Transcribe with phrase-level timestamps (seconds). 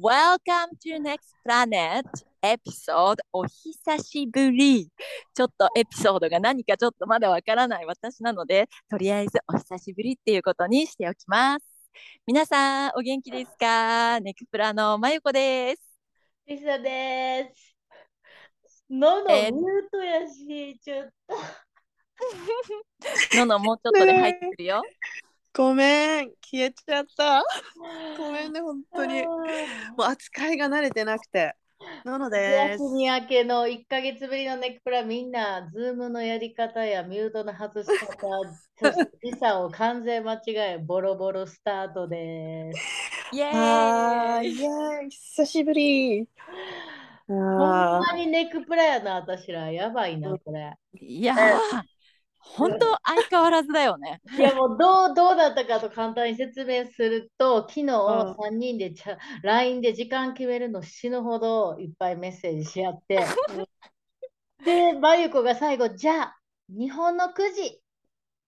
[0.00, 2.04] Welcome to Next Planet
[2.40, 4.88] エピソードお久しぶり。
[5.34, 11.66] ちょっとエピソードが何かちょっとまだわからない私なので、とりあえずお久しぶりっていうことにしておきます。
[12.28, 14.20] 皆さん、お元気ですか？
[14.20, 15.82] ネクプラのまゆこです。
[16.46, 17.74] リサです。
[18.88, 21.36] ののえーミュートやし、ちょっと。
[23.36, 24.80] ののもうちょっとで入ってくるよ。
[25.58, 27.42] ごめん、消えちゃった。
[28.16, 29.26] ごめんね、本当に。
[29.26, 29.42] も
[29.98, 31.56] う扱いが慣れてなくて。
[32.04, 32.94] なのです休。
[32.94, 38.28] み明けの1ヶ月ぶりのネクプラ、みんな、ズームのやり方やミュートの外し方、
[38.78, 42.80] そしてリサを完全間違え、ボロボロスタートです。
[43.32, 46.28] イエーイイエーイ、久しぶり。
[47.26, 49.72] ほんあまにネクプラやな、私ら。
[49.72, 50.72] やばいな、これ。
[51.00, 51.82] いやー、
[52.56, 54.20] 本当相変わらずだよね。
[54.36, 57.88] いやもうどうどうだったかと簡単に説明すると、昨日ん。
[57.88, 63.20] 3人でちゃ LINE で時間決めるの死ぬほどいっぱいメッセージし合って、
[64.64, 67.78] で、まゆこが最後、じゃあ、日本の9時っ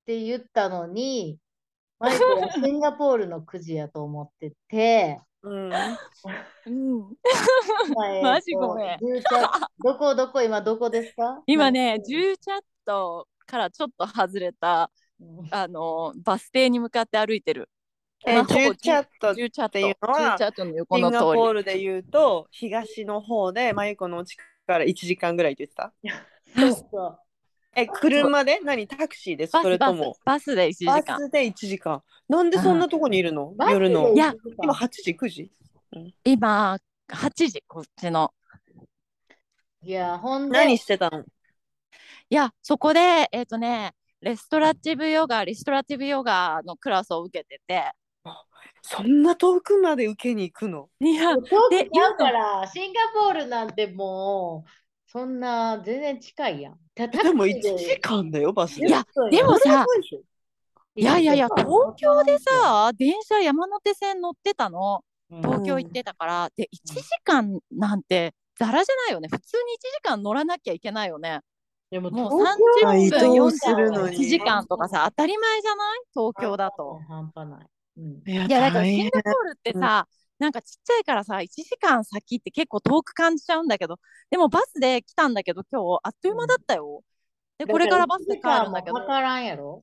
[0.07, 1.39] て言ったのに、
[1.99, 5.69] まゆこはシンガポールの9時やと思ってて、ーうん、
[8.23, 8.99] マジごめん。
[9.83, 11.43] どこどこ今どこですか？
[11.47, 17.69] 今ね、10チャットからちょっと外れたうんあのバス停に向かって歩いてる。
[18.27, 25.93] えまあほぼ10チャット10チャットっていうのは10チャットの横のシンガポー通ルで言うと、東の方で、まゆこの家から1時間ぐらいって言ってた？
[26.73, 27.19] そうそう。
[27.75, 28.61] え、車で？
[28.63, 28.87] 何？
[28.87, 29.53] タクシーです？
[29.53, 30.17] それとも？
[30.25, 31.19] バスで1時バ間。
[31.19, 32.03] スで1時間。
[32.29, 33.55] なんでそんなとこにいるの？
[33.57, 34.13] バスで夜の？
[34.13, 34.17] い。
[34.17, 35.53] や今8時、9時？
[36.25, 36.79] 今
[37.09, 38.33] 8時こっちの。
[39.83, 41.25] いや、ほんで、何してたの？
[42.33, 47.91] いやそこでえっ、とねレストラティブヨガリストラティブヨガのクラスを受けてて。
[48.83, 50.89] そんな遠くまで受けに行くの？
[51.01, 54.71] いや遠くでちゃうから、シンガポールなんてもう、
[55.07, 56.79] そんな全然近いやん。
[56.95, 58.87] たでも1時間だよ、バスで。
[58.87, 59.85] いやでもさ
[60.95, 65.03] いやいやいや東京で、さ電車山手線乗ってたの。
[65.43, 69.29] 東京行ってたから、で1時間なんてザラじゃないよね。
[69.31, 71.41] 普通に1時間乗らなきゃいけないよね
[71.91, 75.99] でももう東京30移分動するの1に時間とかさ当たり前じゃない？
[76.15, 77.01] 東京だと。
[77.09, 77.67] 半端ない。
[77.97, 80.07] うんいやいやだからシンガポールってさ、
[80.39, 83.99] なんかちっちゃいからさ1時間先って結構遠く感じちゃうんだけど
[84.31, 87.03] でもバスで来たんだけど今日あっという間だったよ。
[87.59, 89.83] でこれからバスで帰るんだけどかからんやろ？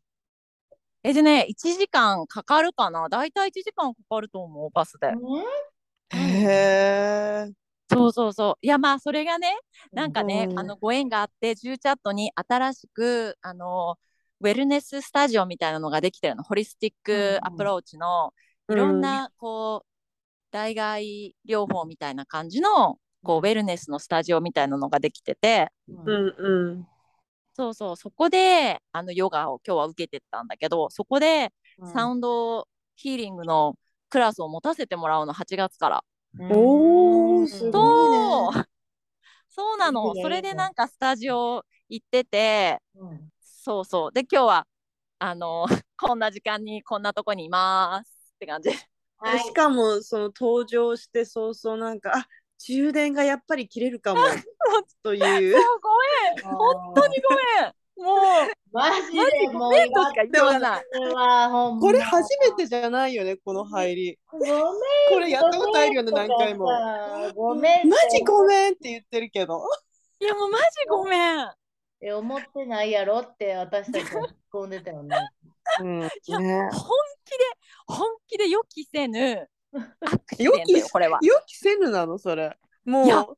[1.04, 3.10] えでね1時間かかるかな？
[3.10, 5.14] 大体1時間かかると思うバスで。
[6.18, 7.52] へえ。
[7.90, 8.56] そうそうそう。
[8.62, 9.58] いやまあそれがね
[9.92, 13.98] なんかね、うんあのご縁があって10チャットに新しくあの
[14.42, 18.34] ウェルネススタジオみたいなのができてるのホリスティックアプローチの
[18.70, 19.88] いろんなこう
[20.52, 25.70] 代替療法みたいな感じのこうウェルネスのスタジオみたいなのができてて。
[25.88, 26.88] うんうん。
[27.54, 27.96] そうそう。
[27.96, 31.52] そこであのヨガを今日は受けてたんだけどそこで
[31.92, 33.76] サウンドヒーリングの
[34.10, 36.04] クラスを持たせてもらうの8月から。
[36.40, 38.58] おーすごいそう。
[38.58, 38.66] ね
[39.50, 40.10] そうなの。
[40.10, 43.32] いいねそれでなんかスタジオ行っててうん。
[43.40, 44.12] そうそう。
[44.12, 44.68] で今日は
[45.20, 45.66] あの
[46.00, 48.70] こんな時間にこんなとこにいますって感じ。
[49.18, 49.40] はい。
[49.40, 52.28] しかもその登場して早々なんかあ
[52.60, 54.22] 充電がやっぱり切れるかも
[55.04, 55.56] という。
[55.82, 55.90] ご
[56.36, 56.56] めん。
[56.56, 58.20] 本当にごめんもう
[58.72, 60.38] マジでもうごめんとしか言い。
[60.38, 60.84] ようがない
[61.80, 64.20] これ初めてじゃないよねこの入り。
[64.32, 64.62] ごめん
[65.10, 66.68] これやったことあるよね何回も。
[67.36, 69.62] ごめんマジごめんって言ってるけど。
[70.20, 71.52] いやもうマジごめん。
[72.00, 75.16] え思ってないやろって私たちは突っ込んでたよね。
[75.82, 76.90] うんいや、ね本
[77.26, 77.38] 気で
[77.88, 79.50] 本気で予期せぬ。
[80.38, 81.20] 予期よこれは。
[81.22, 82.56] 予期せぬなのそれ。
[82.86, 83.38] もいやう本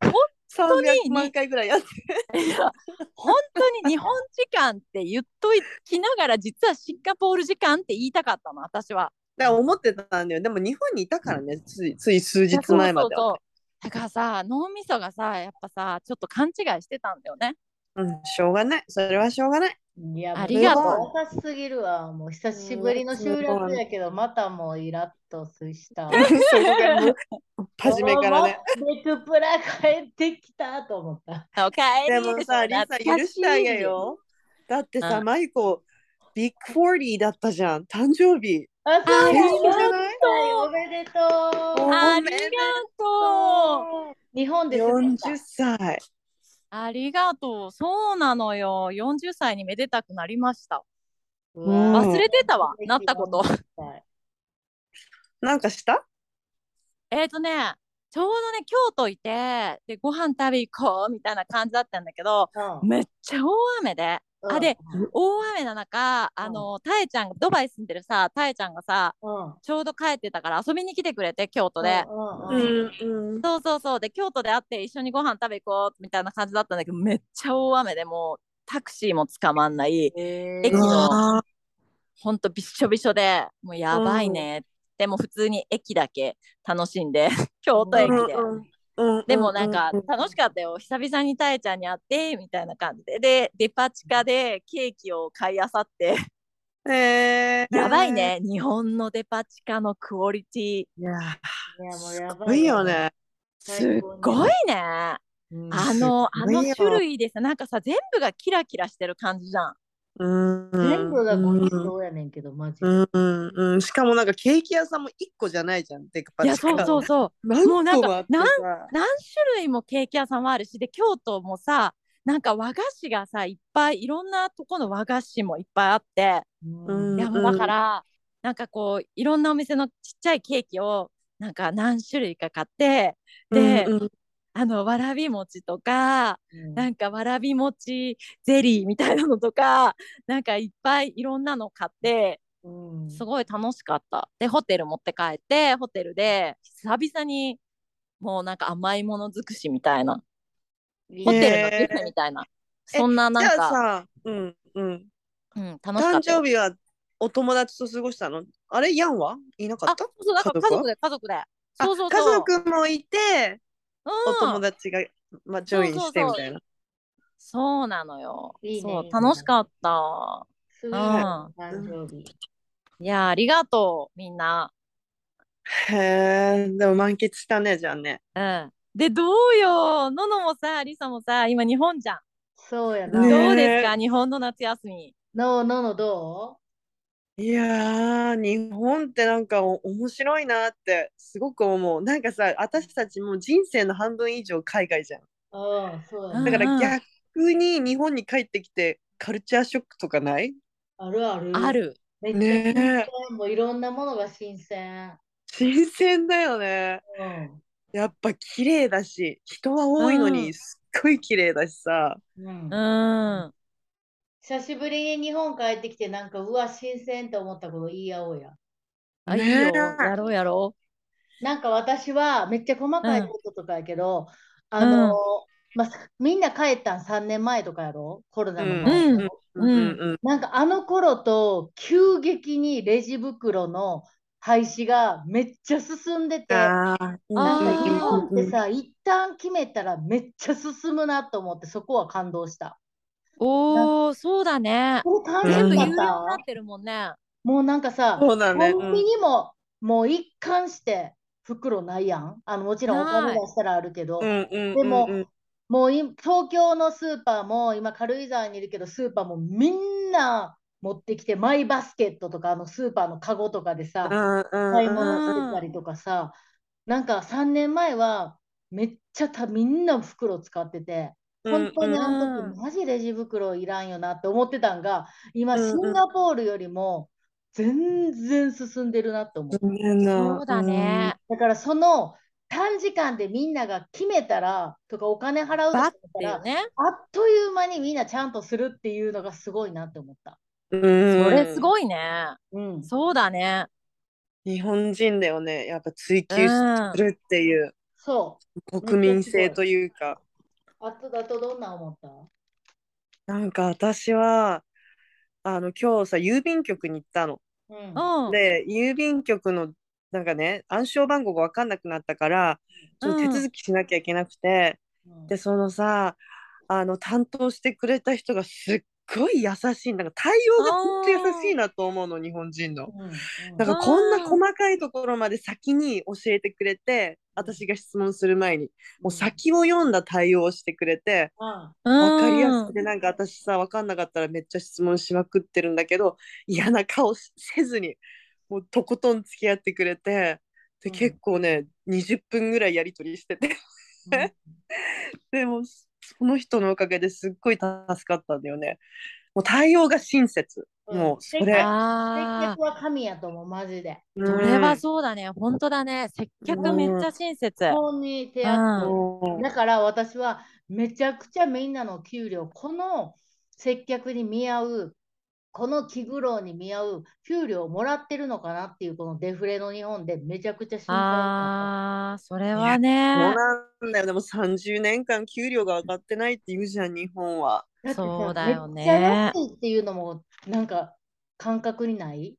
[0.56, 2.72] 当に300万回ぐらいやっていや
[3.16, 5.50] 本当に日本時間って言っと
[5.86, 9.12] きながら実はシンガポール時間って言いたかったの私は。
[9.38, 10.42] だから思ってたんだよ。
[10.42, 13.22] でも日本にいたからねついつい数日前までは。
[13.22, 13.38] そうそうそう。
[13.82, 17.56] だからさ脳みそがさやっぱさちょっと勘違いしてたんだよね。
[17.96, 18.84] うんしょうがない。
[18.88, 22.14] それはしょうがないいや、ありがとうも優しすぎるわ。
[22.14, 26.10] もう久しぶりの収録やけど、またもうイラッとした。
[27.78, 28.60] 初めからね。
[28.78, 31.68] ネクプラ帰ってきたと思った。
[31.68, 34.30] おかえでりもさリサ許してあげよう
[34.70, 35.84] だってさうんマイコ
[36.34, 40.08] ビッグ40だったじゃん誕生日あ、そうありがとうじゃな
[40.48, 41.92] いおめでとう。
[41.92, 42.40] ありが
[42.98, 46.00] とう日本で過ごした40歳
[46.72, 47.72] ありがとう。
[47.72, 48.92] そうなのよ。
[48.92, 50.84] 40歳にめでたくなりました。
[51.56, 53.40] 忘れてたわ、なったこと。
[53.40, 54.04] はい
[55.42, 56.06] なんかした？
[57.12, 57.74] えっ、とね
[58.12, 62.50] ちょうどね京都いてでご飯食べ行こうみたいな感じだったんだけど
[62.82, 62.90] うん。
[62.90, 63.50] めっちゃ大
[63.82, 64.78] 雨でうんあで
[65.12, 69.54] 大雨の中あのたえちゃんがドバイ住んでるさたえちゃんがさうん。
[69.62, 72.06] ちょうど帰ってたから遊びに来てくれて京都で。
[72.10, 73.42] うんうんうん。
[73.42, 74.00] そうそうそう。
[74.00, 80.14] で京都で会って一緒にご飯食べ行こうみたいな感じだったんだけどめっちゃ大雨でもうタクシーも捕まんない。
[80.16, 81.44] へ駅うのわ
[82.22, 84.64] ほんとびっしょびしょでもうやばいね、
[84.98, 86.38] でも普通に駅だけ
[86.68, 87.30] 楽しんで
[87.62, 88.64] 京都駅で、うんうん
[89.28, 90.78] でもなんかう楽しかったよ。
[90.78, 93.20] 久々にたえちゃんに会ってみたいな感じで。
[93.20, 96.18] でデパ地下でケーキを買いあさって。
[96.90, 97.76] へー。
[97.76, 98.40] やばいね。
[98.42, 100.62] 日本のデパ地下のクオリティ。
[100.62, 101.20] いや
[101.94, 103.12] すやばごいよね。
[103.60, 105.16] すっごいね。
[105.52, 109.74] うんあのあの種類でさなんかさ全部がキラキラしてる感じじゃん
[110.20, 110.70] うん。
[110.72, 112.88] 全部がごちそうやねんけど、マジで。
[112.88, 113.10] うん。
[113.14, 113.52] うん。
[113.56, 113.82] うん。
[113.82, 116.10] しかもなんかケーキ屋さんも一個じゃないじゃん。
[116.10, 117.48] デカパいやそうそうそう。
[117.48, 118.88] 何もうなんか個もあってさ。
[118.92, 119.08] 何種
[119.58, 121.94] 類もケーキ屋さんもあるしで京都もさ
[122.26, 126.42] なんか和菓子がさいっぱいいろんなとこの和菓子もいっぱいあって。
[126.66, 127.20] うんうん。
[127.20, 128.04] いやもうだから
[128.42, 133.16] なんかこういろんなお店のちっちゃいケーキをなんか何種類か買って
[133.50, 134.12] で、うんうん
[134.54, 136.74] あのわらび餅とかうん。
[136.74, 139.96] なんかわらび餅ゼリーみたいなのとか
[140.28, 143.10] なんかいっぱいいろんなの買ってうん。
[143.10, 144.30] すごい楽しかった。
[144.40, 147.60] でホテル持って帰ってホテルで久々に
[148.20, 150.22] もうなんか甘いもの尽くしみたいな。
[151.26, 152.46] ホテルのビュッフェみたいな、
[152.86, 155.06] そんななんじゃあか、さうんうん。
[155.56, 156.42] うん、楽しか誕ったよ。
[156.44, 156.72] 生日は
[157.20, 158.44] お友達と過ごしたの？
[158.68, 160.04] あれヤンはいなかあった？
[160.04, 161.44] そうそうだから家族で家族で。
[161.82, 163.18] そうそう家族もいて
[163.50, 163.60] うん、
[164.06, 165.04] お友達が、
[165.46, 166.60] まあ、ジョインしてみたいな。
[167.38, 168.54] そうなのよ。
[168.56, 168.92] そういいね。
[168.92, 170.46] いいね楽しかった。
[170.80, 171.00] すごい。
[171.00, 172.24] な誕生日。
[173.02, 174.72] いやありがとうみんな。
[175.90, 178.22] へえでも満喫したねじゃあね。
[178.36, 178.72] うん。
[178.96, 180.10] でどうよ。
[180.12, 182.20] ののもさりさもさ今日本じゃん、
[182.58, 183.20] そうやな。
[183.20, 183.96] ねどうですか？
[183.96, 185.14] 日本の夏休み。
[185.36, 186.58] のののど
[187.40, 196.52] いやー日本ってなんかお面白いなってすごく思うなんかさ私たちもう人生の半分以上海外じゃんうああ、そうやうんだな。
[196.52, 196.66] から
[197.36, 200.54] 逆に日本に帰ってきてカルチャーショックとかない？
[200.98, 201.52] あるある。
[201.54, 201.72] あ。
[201.72, 203.38] るめっちゃねえ新鮮。
[203.38, 205.18] もういろんなものが新鮮。
[205.48, 207.64] 新鮮だよねうん。
[207.92, 213.54] やっぱ綺麗だし人は多いのうんにすっごい綺麗だしさうんうん
[214.50, 218.52] 久しぶりに日本帰ってきて、なんか、うわ、新鮮って思ったこと言い合おうや。
[219.26, 219.98] あいいねよ。
[220.02, 220.76] えやろうやろ
[221.40, 224.28] なんか私はめっちゃ細かいこととかやけど、
[224.70, 225.14] あの、
[225.76, 228.24] まあ、みんな帰ったん3年前とかやろ？
[228.32, 229.30] コロナの前、うん。
[229.56, 229.92] うん。
[229.92, 234.04] うんうんなんかあの頃と急激にレジ袋の
[234.42, 236.76] 廃止がめっちゃ進んでて、
[237.36, 242.80] なんか日本ってさ、一旦決めたらめっちゃ進むなと思ってそこは感動した。
[243.40, 245.02] おーそうだね。
[245.04, 247.12] これ感全部有料になってるもんね。
[247.44, 248.74] もうなんかさ、そうだね。
[248.74, 251.14] コンビニももう一貫して
[251.44, 252.42] 袋ないやん。
[252.46, 254.76] あのもちろんお金出したらあるけど、うんうんうんうん。
[254.76, 255.08] でも
[255.70, 264.10] もうい東京のスーパーも今軽井沢にいるけどスーパーもみんな持ってきてマイバスケットとかあのスーパーのカゴとかでさ、
[264.52, 266.34] 買い物してたりとかさ、
[266.86, 268.38] なんか3年前は
[268.72, 272.54] めっちゃたみんな袋使ってて、本当にあのうん。
[272.54, 277.10] 時マジレジ袋いらんよなって思ってたんが、今シンガポールよりも
[277.54, 279.54] 全然進んでるなって思う。
[279.54, 281.16] そうだね。
[281.30, 282.16] だからその
[282.50, 285.78] 短時間でみんなが決めたらとかお金払うと
[286.20, 286.58] かね。
[286.76, 290.40] あっという間にみんなちゃんとするっていうのがすごいなって思った。
[290.72, 291.24] うん。
[291.24, 292.36] それすいごいね。
[292.52, 292.84] うん。
[292.84, 293.66] そうだね。
[294.46, 295.66] 日本人だよね。
[295.68, 297.74] やっぱ追求するっていう。
[297.98, 298.40] そ
[298.72, 298.82] う。
[298.82, 300.20] 国民性というか
[300.82, 302.08] あとだとどんな思った？
[303.34, 304.64] なんか私は
[305.44, 307.42] あの今日さ郵便局に行ったの。
[307.70, 308.26] うん。
[308.26, 308.32] うん。
[308.32, 309.74] で郵便局の
[310.12, 312.60] なんかね暗証番号が分かんなくなったから
[313.00, 315.28] ちょっと手続きしなきゃいけなくて、うん。
[315.28, 316.16] でそのさ
[316.68, 318.82] あの担当してくれた人がすっ
[319.18, 319.94] ごい優しい。
[319.94, 322.90] なんか対応が本当優しいなと思うの日本人の。
[323.58, 328.70] だからこんな細かいところまで先に教えてくれて私が質問する前に
[329.02, 337.96] もう先を読んだ対応をしてくれてあ分かりやすくてなんか私さ分かんなかったらめっちゃ質問しまくってるんだけど嫌な顔しせずに
[338.50, 340.40] もうとことん付き合ってくれて
[340.84, 340.92] でうん。
[340.92, 343.50] 結構ね20分ぐらいやり取りしてて。
[345.32, 345.62] でも
[346.18, 347.68] その人のおかげですっごい助
[348.06, 348.80] かったんだよね。
[349.36, 350.68] う対応が親切。
[350.88, 351.46] うんもうそれ。
[351.46, 353.92] 接あ客は神やと思う、マジで。
[353.92, 355.30] あ、それはそうだね。
[355.30, 356.08] 本当だね。
[356.10, 357.72] 接客めっちゃ親切。
[357.72, 358.88] 本に手厚い。
[358.88, 363.14] うんだから私はめちゃくちゃみんなの給料、この
[363.52, 364.96] 接客に見合う、
[365.52, 373.16] この気苦労に見合う給料をもらってるのかなっていうこのデフレの日本でめちゃくちゃ心配ああ、それはそうね。
[373.18, 374.06] なんだよ。
[374.06, 377.66] でも30年間給料が上がってないって言うじゃん、日本は。
[377.96, 380.96] そうだよね めっちゃ安いっていうのもなんか
[381.38, 382.36] 感覚にない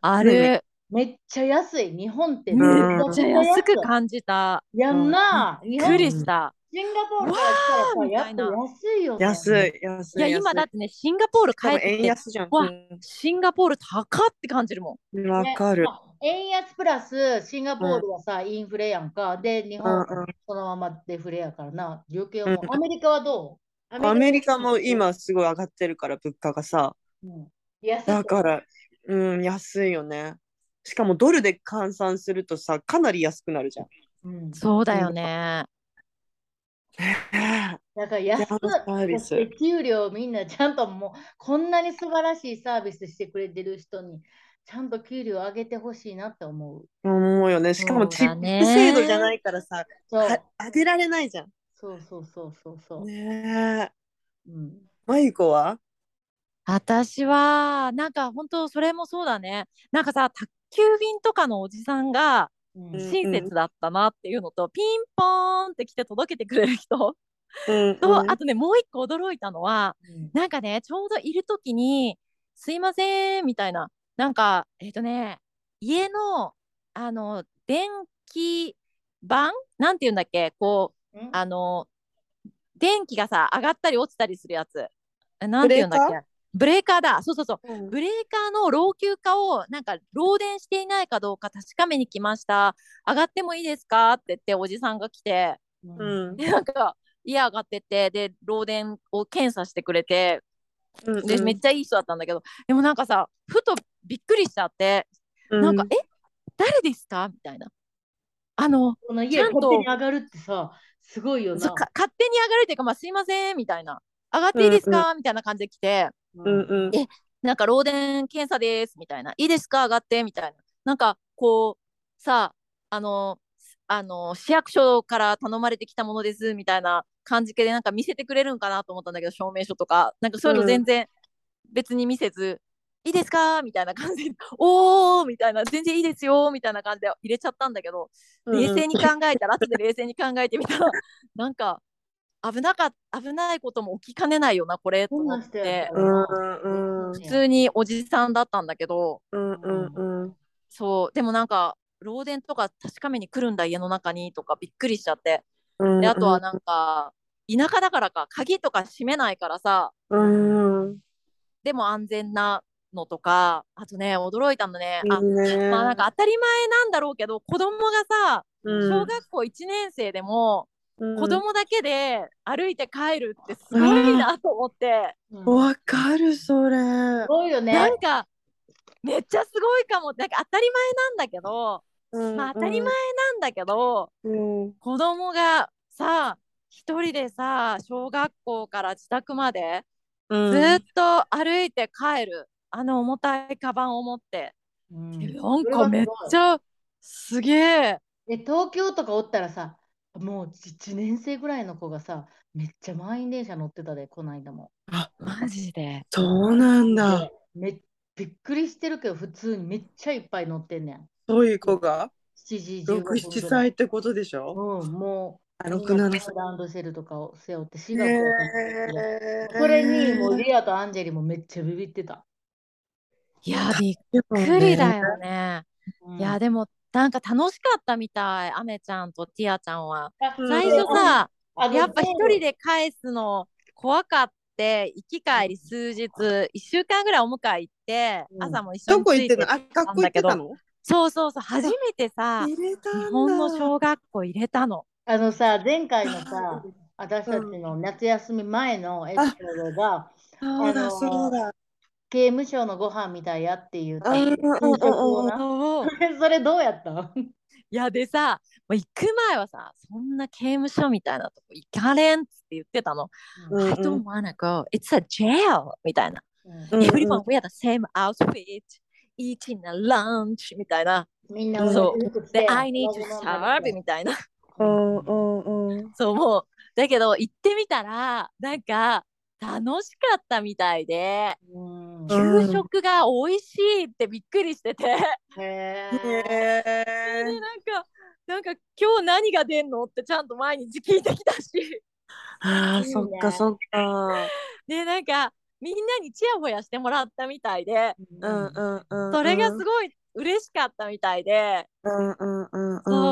[0.00, 0.62] ある？
[0.90, 1.96] めっちゃ安い。
[1.96, 4.62] 日本ってめうんっちゃ安く感じた。
[4.74, 5.60] やんな。
[5.64, 6.54] びっくりした。
[6.74, 9.24] シンガポールから来たらさ、いなやっぱ安いよね。
[9.26, 10.18] 安い、安い。
[10.18, 12.48] いや、今だってね、シンガポール帰多分って円安じゃん。
[12.50, 15.18] わシンガポール高って感じるもん。
[15.18, 15.88] うんわかるね。
[15.88, 19.36] まあ円安プラスシンガポールはさ、インフレやんか。
[19.36, 20.06] で、日本
[20.46, 22.04] そのままデフレやからな。
[22.08, 22.58] 余計思う。
[22.68, 23.58] アメリカはど
[23.90, 23.94] う？
[24.06, 26.94] アメリカも、今すごい上がってるから、物価がさ。
[27.24, 27.48] うん、
[27.82, 28.62] 安いだから、
[29.08, 30.36] うん、安いよね。
[30.84, 33.86] しかもドルで換算するとさ、かなり安くなるじゃん。
[34.24, 35.64] うん、そうだよね。
[36.98, 38.60] ねだから安く、
[39.28, 44.20] て給料みんなちゃんともう、こんなに素晴らしいサービスしてくれてる人に、
[44.64, 46.84] ちゃんと給料上げてほしいなって思う。
[47.04, 47.74] え思うよね。
[47.74, 51.46] しかもチップ制度じゃないからさ、そうは上げられないじゃん。
[51.74, 53.04] そうそうそうそうそう。
[53.04, 53.92] ね
[54.46, 54.50] え。
[54.50, 54.72] うん
[55.04, 55.78] マユコは？
[56.64, 59.66] 私は、なんか本当それもそうだね。
[59.90, 67.16] なんかさ、宅急便とかのおじさんが親切だったなっていうのと、ピンポーンって来て届けてくれる人。
[67.68, 68.30] うんと、うん。
[68.30, 70.30] あとね、もう一個驚いたのは、うん。
[70.32, 72.18] なんかね、ちょうどいるときに、
[72.54, 73.90] すいません、みたいな。
[74.16, 75.38] なんか、えっ、とね、
[75.80, 76.54] 家の、
[76.94, 77.88] あの、電
[78.26, 78.76] 気
[79.22, 80.52] 板なんて言うんだっけ？
[80.58, 81.28] こう、うん。
[81.32, 81.86] あの、
[82.76, 84.86] 電気がさ、上がったり落ちたりするやつ。
[85.40, 86.26] えなんて言うんだっけ？
[86.54, 87.22] ブレーカーだ。
[87.22, 87.72] そうそうそう。
[87.72, 87.90] うん。
[87.90, 92.76] ブレーカーの老朽化を、なんか、漏電していないかどうか確かめに来ました。
[93.06, 94.12] 上がってもいいですか？
[94.14, 96.36] って言って、おじさんが来て、うん。
[96.36, 100.42] で、なんか、家上がってって、で、漏電を検査してくれて、
[101.06, 105.06] うんで、めっちゃいい人だったんだけど、でもなんかさ、ふとびっくりしちゃって、
[105.50, 105.96] なんか、え、
[106.56, 107.28] 誰ですか？
[107.28, 107.68] みたいな。
[108.56, 111.60] あの、この家ちゃんと勝手に上がるってさ、すごいよな。
[111.60, 114.02] 勝手に上がるっていうか、まあ、すいません、みたいな。
[114.32, 116.44] 上がっていいですか、みたいな感じで来て、うん。
[116.46, 117.06] うんえ
[117.42, 119.32] なんか漏電検査です、みたいな。
[119.36, 119.84] いいですか？
[119.86, 120.56] 上がって、みたいな。
[120.84, 122.54] なんか、こう、さ、
[122.88, 123.40] あの、
[123.88, 130.14] あの、市役所から頼まれてきたものです、みたいな感じで、なんか見せてくれるんかなと思ったんだけど、証明書とか。
[130.20, 131.08] なんかそういうの全然
[131.72, 132.60] 別に見せず、
[133.04, 133.60] いいですか？
[133.62, 135.26] みたいな感じで、おー！
[135.26, 136.52] みたいな、全然いいですよ！
[136.52, 138.08] みたいな感じで入れちゃったんだけど、
[138.46, 139.48] 冷静に考えた。
[139.48, 140.88] ら、後で冷静に考えてみたら、
[141.34, 141.82] なんか、
[142.42, 145.88] 危なか危ないことも起きかねないよな、これ、と思って。
[145.92, 146.00] ら。
[146.00, 146.26] な
[146.62, 147.12] うんうん。
[147.12, 150.36] 普通におじさんだったんだけど、うんうんうん。
[150.68, 155.44] そう、でもなんか、漏電とか確かめに来るんだ、家の中にとかびっくりしちゃって。
[155.78, 157.12] うんで、あとはなんか、
[157.48, 160.98] 田舎だからか、鍵とか閉めないからさ、うん。
[161.62, 165.70] でも安全なのとか、あとね、驚いたのね、あいい、ね。
[165.70, 168.88] まあなんか当たり前なんだろうけど、子供がさ、うん。
[168.88, 170.71] 小学校1年生でも、うん
[171.16, 176.76] 子供だけで歩いて帰るってすごいなと思って、うんわかるそれ
[177.22, 177.72] すごいよね。
[177.72, 178.28] なんか、
[179.02, 180.12] めっちゃすごいかも。
[180.16, 181.82] なんか当たり前なんだけど、
[182.36, 189.82] まあ当たり前なんだけど、うん子供がさ、一人でさ、小学校から自宅まで
[190.28, 192.48] うんずっと歩いて帰る。
[192.70, 194.54] あの重たいカバンを持って。
[194.92, 196.60] うんなんかめっちゃ
[197.00, 197.98] すげえ。
[198.28, 199.76] え東京とかおったらさ、
[200.14, 204.70] もう1年生ぐらいの子がさ、めっちゃ満員電車乗ってたで、この間も。
[205.18, 206.06] マジで。
[206.10, 207.80] そうなんだでめ
[208.14, 211.08] びっくりしてるけど、普通にめっちゃいっぱい乗ってんねん。
[211.28, 214.80] そういう子が？7時15分ぐらい67歳ってことでしょ？
[214.82, 218.44] うん、もあう、6 7歳ランドセルとかを背負って4月へやった
[218.94, 222.24] えそれに、もうリアとアンジェリもめっちゃビビってた。
[223.44, 225.64] いや、びっびっくりだよね。
[226.06, 228.52] うんいや、でもなんか楽しかったみたい。
[228.52, 230.12] アメちゃんとティアちゃんは。
[230.48, 231.30] 最初さ、
[231.72, 236.08] やっぱ一人で返すの怖かって、行き帰り数日、
[236.52, 238.42] 一週間ぐらいお迎え行って、うん。
[238.42, 240.56] 朝も一緒どについてこ行ってんのあ、学校行ってたの？
[240.82, 242.56] そうそうそう、初めてさ、日
[243.10, 244.84] 本の小学校入れたの。
[245.04, 246.62] あのさ、前回のさ、
[246.96, 251.52] 私たちの夏休み前のエピソードが、そうだあのそうだ
[252.12, 255.38] 刑務所のご飯みたいやっていうあうんうんうんうん給食をな
[256.20, 257.30] それどうやったいい
[257.70, 258.38] やでさ、
[258.68, 263.08] まあ、行く前はさ、そんな刑務所みたいなとこ行かれんって言ってたの。
[263.50, 264.66] うん I don't wanna go.
[264.74, 265.70] It's a jail!
[265.82, 266.22] みたいな。
[266.44, 268.62] うんうん Everyone wear the same outfit,
[269.18, 271.08] eating a lunch みたいな。
[271.30, 274.18] みんなそうで、て I need to serve みたいな。
[274.58, 279.06] うんうんうんそう、もう、だけど行ってみたら、なんか
[279.46, 282.06] 楽しかったみたいで、うん。
[282.08, 284.84] うん給食が美味しいってびっくりしてて、
[285.36, 287.88] へえなんか、
[288.26, 291.82] なんか今日何が出んのってちゃんと毎日聞いてきたし、
[292.40, 292.92] あーね。
[292.92, 294.32] そっかそっか。
[294.66, 299.12] で、なんかみんなにチヤホヤしてもらったみたいで、うんうんうん。
[299.12, 302.82] それがすごい嬉しかったみたいで、うんうんうんうん。
[302.88, 303.11] そう。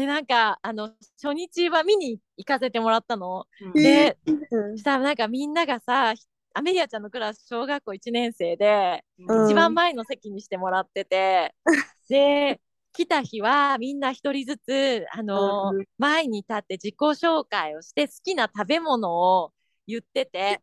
[0.00, 3.46] で、なんか、あの、初日は見に行かせてもらったの。
[3.60, 3.72] うん。
[3.74, 4.16] で、
[4.50, 4.78] うん。
[4.78, 6.14] したらなんかみんながさ、
[6.54, 9.50] アメリアちゃんのクラス小学校1年生で、うん。
[9.50, 11.54] 一番前の席にしてもらってて、
[12.08, 12.62] で、
[12.94, 19.52] 来た日はみんな一人ずつ、あのうん前に立って自己紹介をして好きな食べ物を
[19.86, 20.62] 言ってて、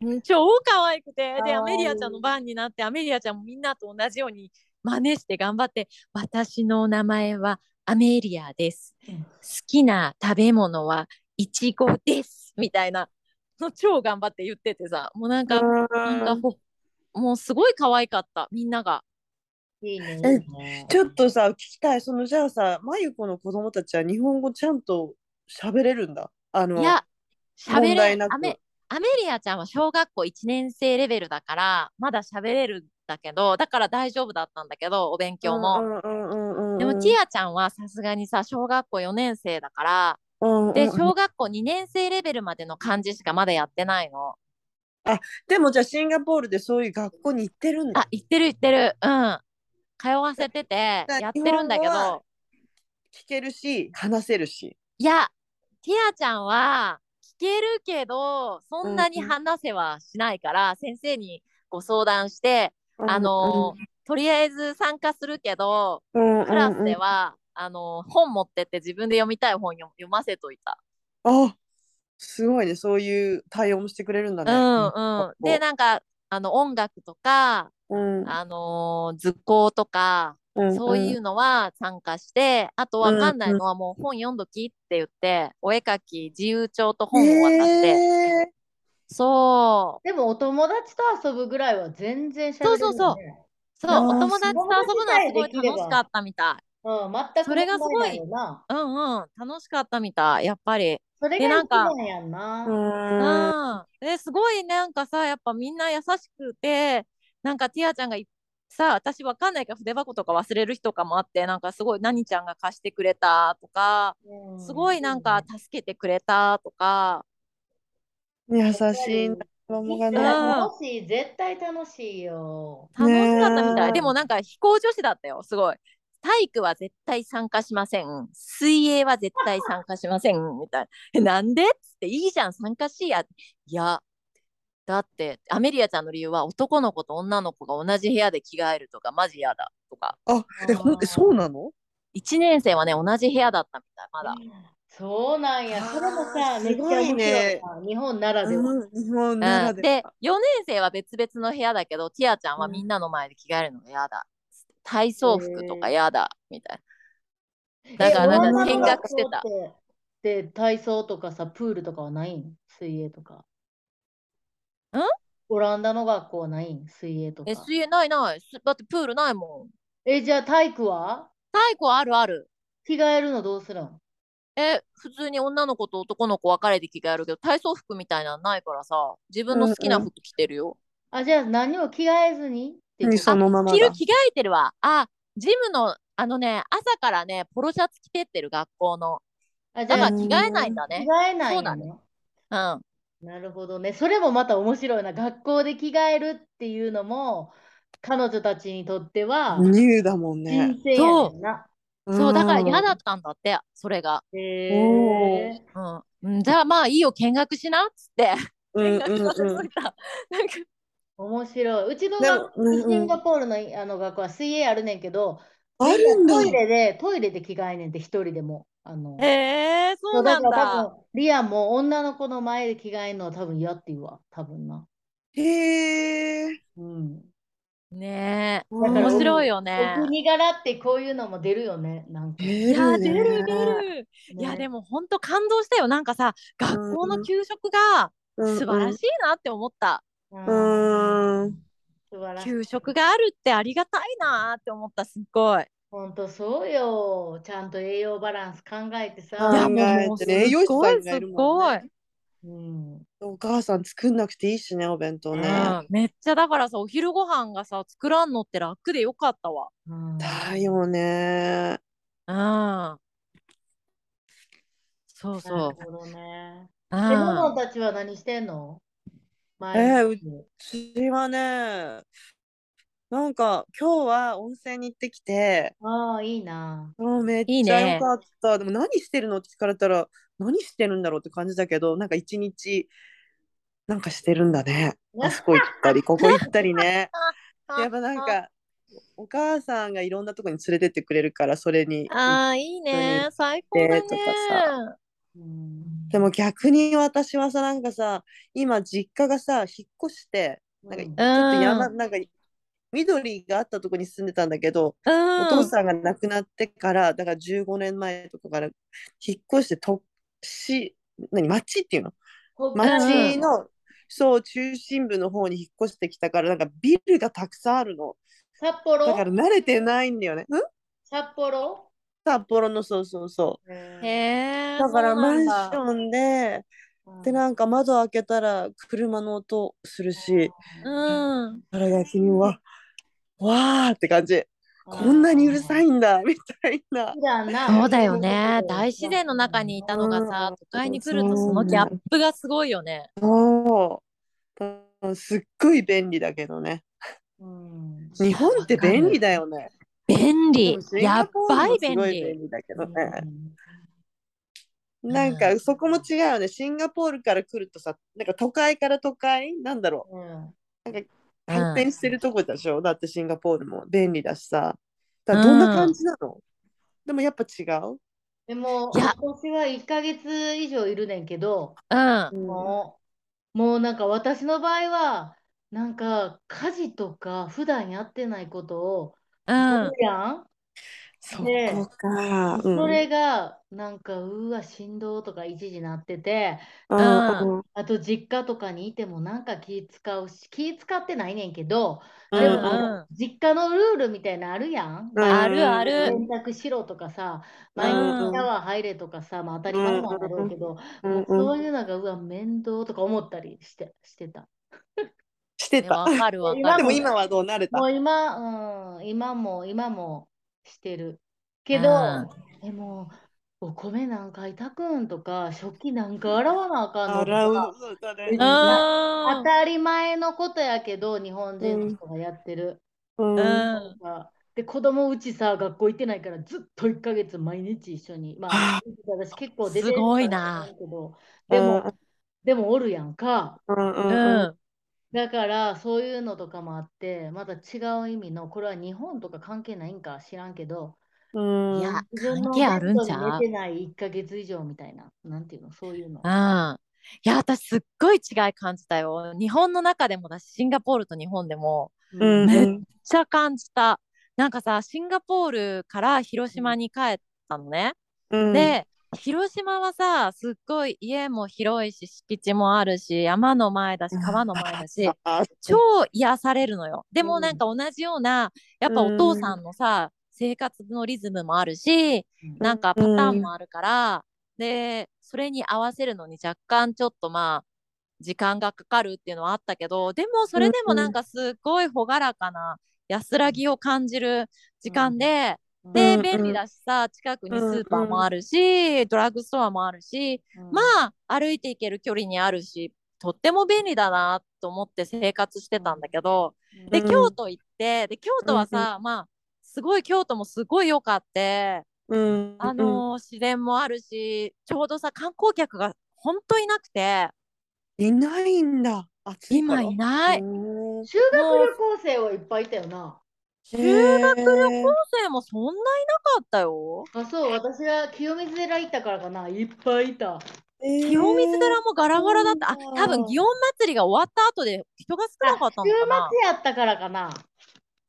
[0.00, 4.50] うん超可愛くて、で、アメリアちゃんの番になって、アメリアちゃんもみんなと同じように
[4.86, 8.94] 真似して頑張って、私の名前はアメリアです。
[9.08, 9.24] うん。
[9.24, 9.28] 好
[9.66, 12.54] きな食べ物はいちごです。
[12.56, 13.08] みたいな。
[13.58, 15.88] の超頑張って言っててさ、もうなんか、なん
[16.24, 16.56] かほ
[17.14, 19.02] もうすごい可愛かった、みんなが。
[19.82, 20.86] いいね。
[20.88, 22.00] ちょっとさ聞きたい。
[22.00, 25.14] そのじゃあさまゆこの子供たちは日本語ちゃんと
[25.50, 26.30] 喋れるんだ？
[26.52, 27.04] あのいや、
[27.58, 28.34] 喋れなく。
[28.34, 35.80] アメアメリアちゃんは小学校1年生レベルだから、まだ喋れるんだけど、だから大丈夫だったんだけど、お勉強も。
[36.78, 44.34] でも、ティアちゃんはさすがにさ、小学校4年生だから、うんうんで、小学校2年生レベルまでの漢字しかまだやってないの。
[45.46, 48.96] でもじゃあシンガポールでそういう学校に行ってるんだあ、言ってる言ってる。
[49.00, 49.38] うん。
[49.98, 52.24] 通わせてて、だやってるんだけど、
[53.12, 55.28] 聞けるし話せるしいや、
[55.82, 57.05] ティアちゃんは聞
[57.38, 70.78] けるけど、そんなに話せはしないから、先生にご相談して、あのーとりあえず参加するけど、うんクラスでは、あのー本持ってって自分で読みたい本読読ませといた。
[71.24, 71.56] あ
[72.18, 72.76] すごいね。
[72.76, 74.52] そういう対応もしてくれるんだね。
[74.52, 75.34] うんうん。
[75.40, 78.28] で、なんか、あの音楽とか、うん。
[78.28, 88.46] あのー図工とか、うんそういうのは参加して、あとわかんないのはもう本読んどきって言って、お絵かき、自由帳と本を渡して、へー
[89.08, 90.08] そう。
[90.08, 92.96] でもお友達と遊ぶぐらいは全然しゃべれるよ、ね。
[92.96, 93.16] そうそう
[93.78, 96.64] そうあーお友達と遊ぶのはすごい楽しかったみたい。
[96.84, 98.18] うん、全くそれがすごい。
[98.68, 100.98] うんうん、楽しかったみたい、やっぱり。
[101.18, 102.64] それが一でなんか番やんな。
[102.66, 103.84] うんうん。
[104.00, 106.04] ですごいなんかさ、やっぱみんな優し
[106.36, 107.06] くて、
[107.42, 108.26] なんかティアちゃんがい
[108.68, 117.24] さ、私わかんないから筆箱とか忘れる日とかもあって、なんかすごい何ちゃんが貸してくれたとか、うんすごいなんか助けてくれたとか、
[118.48, 122.90] 優しいな子供がね楽しい、絶対楽しいよ。
[122.98, 123.92] 楽しかったみたい。
[123.92, 125.76] でもなんか飛行女子だったよ、すごい。
[126.22, 128.28] 体育は絶対参加しません。
[128.32, 130.36] 水泳は絶対参加しません。
[130.58, 130.88] みたいな。
[131.14, 131.62] えなんで？
[131.64, 133.24] っつって、いいじゃん、参加しや。
[133.66, 134.00] いや、
[134.86, 140.16] だって、アメリアちゃんの理由は男の子と女の子が同じ部屋で着替えるとか、マジ嫌だとか。
[140.26, 141.72] あえほんえそうなの
[142.12, 144.34] ？1年生はね、同じ部屋だったみたい、まだ。
[144.88, 145.84] そうなんや。
[145.84, 147.80] それもさ、めっちゃねな。
[147.86, 148.62] 日本ならでは。
[148.62, 154.24] うん日本うならでんでは、4年生は別々の部屋だけど、ティアちゃんはみんなの前で着替えるのが嫌だ。
[154.84, 156.80] 体操服とか嫌だ、みたい
[157.98, 158.08] な。
[158.10, 159.42] だからなんか見学してた。
[159.44, 159.72] え。
[160.22, 163.44] で、体操とかさ、プールとかはないん水泳とか。
[165.00, 165.08] ん？
[165.48, 166.86] オランダの学校はないん？
[166.88, 167.54] 水泳とかえ、。
[167.54, 168.40] 水泳ないない。
[168.40, 169.70] すだってプールないもん。
[170.04, 171.30] え、じゃあ体育は？
[171.52, 172.50] 体育はあるある。
[172.84, 174.00] 着替えるのどうするん？
[174.56, 180.78] え、普通に女の子と男の子分かれて着替えるけど、体操服みたいなのないからさ、自分の好きな服着てるよ。
[181.10, 182.76] あ、じゃあ何も着替えずに？
[182.76, 184.72] ってうんそのままだ着る、着替えてるわ。
[184.80, 189.20] あ、ジムの、あのね、朝からね、ポロシャツ着てってる学校の。
[189.74, 191.06] あ、じだからゃあ着替えないんだ着ね。
[191.06, 191.98] 替えないんそうだやね。
[192.50, 192.82] うん。
[193.26, 193.92] なるほどね。
[193.92, 195.12] それもまた面白いな。
[195.12, 197.52] 学校で着替えるっていうのも、
[198.00, 201.68] 彼女たちにとっては、ニューだもんね新鮮やねんな。
[202.10, 204.22] そう、だから嫌だっったんだって、それが。
[204.32, 205.66] へおえ。
[205.74, 206.02] うん。
[206.22, 208.32] うんじゃあまあいいよ、見学しなっつって。
[208.74, 209.82] うん見学させうんうんといた。
[210.30, 210.54] なんか、
[211.18, 211.94] 面白い。
[211.94, 215.40] うちの学うんうんシンガポールのあの学校は水泳あるねんけど、
[215.78, 218.68] あるんだトイレで、トイレで着替えねんって一人でも。
[218.86, 220.56] あの、へえ、そそううだからなんだ。
[220.66, 224.20] 多分、リアンも女の子の前で着替えるのは多分嫌って言うわ。
[224.30, 224.86] 多分な。
[225.34, 225.42] へ
[226.48, 227.22] えうん。
[227.92, 229.94] ねえ、面白いよおね。
[230.00, 232.04] 国柄ってこういうのも出るよね。
[232.08, 232.42] なんか。
[232.44, 234.08] 出いや、出る出る。
[234.28, 235.88] いや、でも本当感動したよ。
[235.88, 240.02] なんかさ、学校の給食が素晴らしいなって思った。
[240.30, 240.36] う。
[240.36, 241.66] うん。
[242.36, 245.66] 給食があるってありがたいなって思った、すっごい。
[245.96, 247.40] 本当そうよ。
[247.42, 249.50] ちゃんと栄養バランス考えてさ。
[249.50, 251.88] いや、考もう、もうすえてね栄養士ごい、すさんがいるもごいんね。
[252.44, 253.02] うん。
[253.20, 255.48] お母さん作んなくていいしね、お弁当ね。
[255.48, 259.68] うん、めっちゃだからさ、お昼ご飯がさ、作らんのって楽でよかったわ。
[259.88, 261.78] うんだよね。
[262.26, 262.98] うん。
[265.08, 266.70] そうなそるほどね。
[266.90, 266.96] う。
[266.96, 267.56] うえ、ママん。
[267.56, 268.82] たちは何してんの？
[269.74, 270.22] え毎ー、う日。
[270.58, 272.02] ちはね、
[273.08, 276.92] なんか今日は温泉に行ってきて、ああ、いいな。
[276.98, 278.58] もうめっいいねちゃ良かった。
[278.58, 279.38] でも何してるの？
[279.38, 282.88] って聞かれたら、何してるんだろうって感じだけど、なんか一日、
[283.86, 284.96] なんかしてるんだね。
[285.20, 287.10] あそこ行ったり、ここ行ったりね。
[287.78, 288.48] やっぱなんか、
[289.16, 292.08] お母さんがいろんなとこに連れてってくれるから、それに。
[292.10, 293.28] ああ、いいね。
[293.30, 294.16] 最高だとか
[294.48, 294.94] さね。
[295.36, 296.08] うん。
[296.08, 301.22] でも逆に私はさ、なんかさ、今実家がさ、引っ越して、なんかちょっと
[301.62, 302.16] 山、うんなんか
[302.92, 305.42] 緑があったとこに住んでたんだけど、うん。
[305.42, 308.68] お父さんが亡くなってから、だから15年前とかから
[309.26, 310.02] 引っ越して都
[310.42, 310.96] 市、
[311.32, 312.12] 何、町っていうの？
[312.74, 313.66] 町の、
[314.08, 318.16] そう、中心部の方に引っ越してきたから、なんかビルがたくさんあるの。
[318.54, 319.04] 札幌？
[319.04, 320.42] だから慣れてないんだよね。
[320.42, 320.46] ん？
[321.04, 321.90] 札幌？
[322.24, 324.08] 札幌のそうそうそへへ
[324.74, 324.76] え。
[324.76, 324.80] う。
[324.80, 326.64] だからマンションで、
[327.22, 330.50] で、なんか窓開けたら車の音するし、
[330.84, 331.62] うん。
[331.70, 332.60] あれが君は、
[333.38, 334.44] わーって感じ。
[334.88, 337.12] こんなにうるさいんだ、みたいな。
[337.66, 338.62] そうだよね。
[338.68, 343.10] 大自然の中にいたのがさ、うん都会に来るとそのギャップがすごいよね。
[343.20, 344.02] そ
[344.60, 344.64] う。
[344.64, 346.84] うんすっごい便利だけどね。
[347.40, 349.70] うん日本って便利だよね。
[350.06, 352.24] 便利やっガポールばいもすごい便利。
[352.32, 353.04] 便利だけどうね。
[355.08, 356.46] んなんかそこも違うよね。
[356.48, 359.52] シンガポールから来るとさ、なんか都会から都会？
[359.62, 361.06] なんだろうんう。
[361.46, 362.82] 発展してるとこでしょ。
[362.82, 364.76] だってシンガポールも便利だしさ。
[365.24, 366.38] だどんな感じなの、
[367.04, 367.98] でもやっぱ違う？
[368.46, 372.30] でも私は1ヶ月以上いるねんけど、うん。
[372.46, 373.00] も
[373.54, 375.36] う、もうなんか私の場合は、
[375.72, 379.14] なんか家事とか普段やってないことを
[379.46, 379.92] うんやる。
[379.98, 380.46] やん？
[381.28, 382.60] そでこか。
[382.62, 395.10] うんそれがなんかうわしんどとか一時なってて、あと実家とかにいてもなんか気使うし、気使ってないねんけど、うんでもうん実家のルールみたいなのあるやん。
[395.14, 396.06] うんあるある。
[396.06, 397.42] 洗濯しろとかさ、
[397.74, 404.46] うん毎日シャワー入れとかさ、まあ当たり前なんだろうけど、うんもうそういうのがうわ面倒とか思ったりしてしてた。
[405.58, 406.04] してた。
[406.06, 406.82] ねわかるわ今かる。
[406.84, 407.78] でも今はどう慣れた？
[407.78, 410.28] もう今、うん、今も今も
[410.66, 411.20] してる。
[411.64, 412.28] けど、
[412.60, 413.10] でも
[413.60, 417.76] お米何回炊くんとか、食器何回洗わなあかんのと洗うか。
[419.24, 422.82] 当うたり前のことやけど、日本人の人がやってる。
[423.18, 423.62] うんん。
[423.70, 428.36] なんかで、子供うちさ、学校行ってないから、ずっと1ヶ月毎日一緒に。
[428.38, 430.76] まあ、私結構出てるすごいな
[431.48, 431.92] でも、
[432.44, 433.62] でもおるやんか。
[433.68, 434.58] うんうんううんん。
[435.12, 440.96] だから、そういうのとかもあって、また違う意味の、これは日本とか関係ないんか知らんけど、
[441.32, 441.42] うん
[441.72, 446.24] いや、関係あるんベッドにちゃう寝てない1ヶ月以上みたいな、なんていうの、そういうの。
[446.24, 446.76] うん。
[447.24, 449.32] いや、私すっごい違い感じたよ。
[449.38, 452.68] 日本の中でもだし、シンガポールと日本でもうんめっ
[453.04, 454.00] ちゃ感じた。
[454.36, 457.94] なんかさ、シンガポールから広島に帰ったのね。
[458.30, 465.76] うんで、広島はさ、すっごい家も広いし、敷地もあるし、山の前だし、川の前だし、あ超
[466.12, 467.06] 癒されるのよ。
[467.12, 472.26] でもなんか同じような、やっぱお父さんのさ、生活のリズムもあるし、
[472.60, 474.24] なんかパターンもあるから、
[474.58, 477.64] で、それに合わせるのに若干ちょっとまあ、
[478.20, 484.46] 時間がかかるっていうのはあったけど、でもそれでもなんかすっごい朗らかな安らぎを感じる
[484.80, 485.56] 時間で、
[485.92, 490.80] で、うん便利だしさ、近くにスーパーもあるし、ドラッグストアもあるし、ま
[491.28, 496.54] あ、歩いていける距離にあるし、とっても便利だなと思って生活してたんだけど、
[496.90, 497.08] で、うん。
[497.08, 499.28] 京都行って、で、京都はさ、まあ、
[499.62, 502.56] すごい京都もすごい良かって、うん。
[502.58, 507.30] あのー自然もあるし、ちょうどさ、観光客が本当いなくて、
[507.98, 509.08] いないんだ。
[509.50, 510.40] 今いない。
[510.40, 513.20] うん修学旅行生はいっぱいいたよな。
[513.70, 513.76] 修
[514.20, 517.04] 学旅行生もそんないなかったよ。
[517.14, 520.38] あ、そう、私が清水寺行ったからかな、いっぱいいた。
[520.80, 522.70] 清水寺もガラガラだった。
[522.70, 523.44] あ多分祇園
[523.78, 526.28] 祭りが終わった後で人が少なかったの週かな。
[526.30, 527.30] 末やったからかな。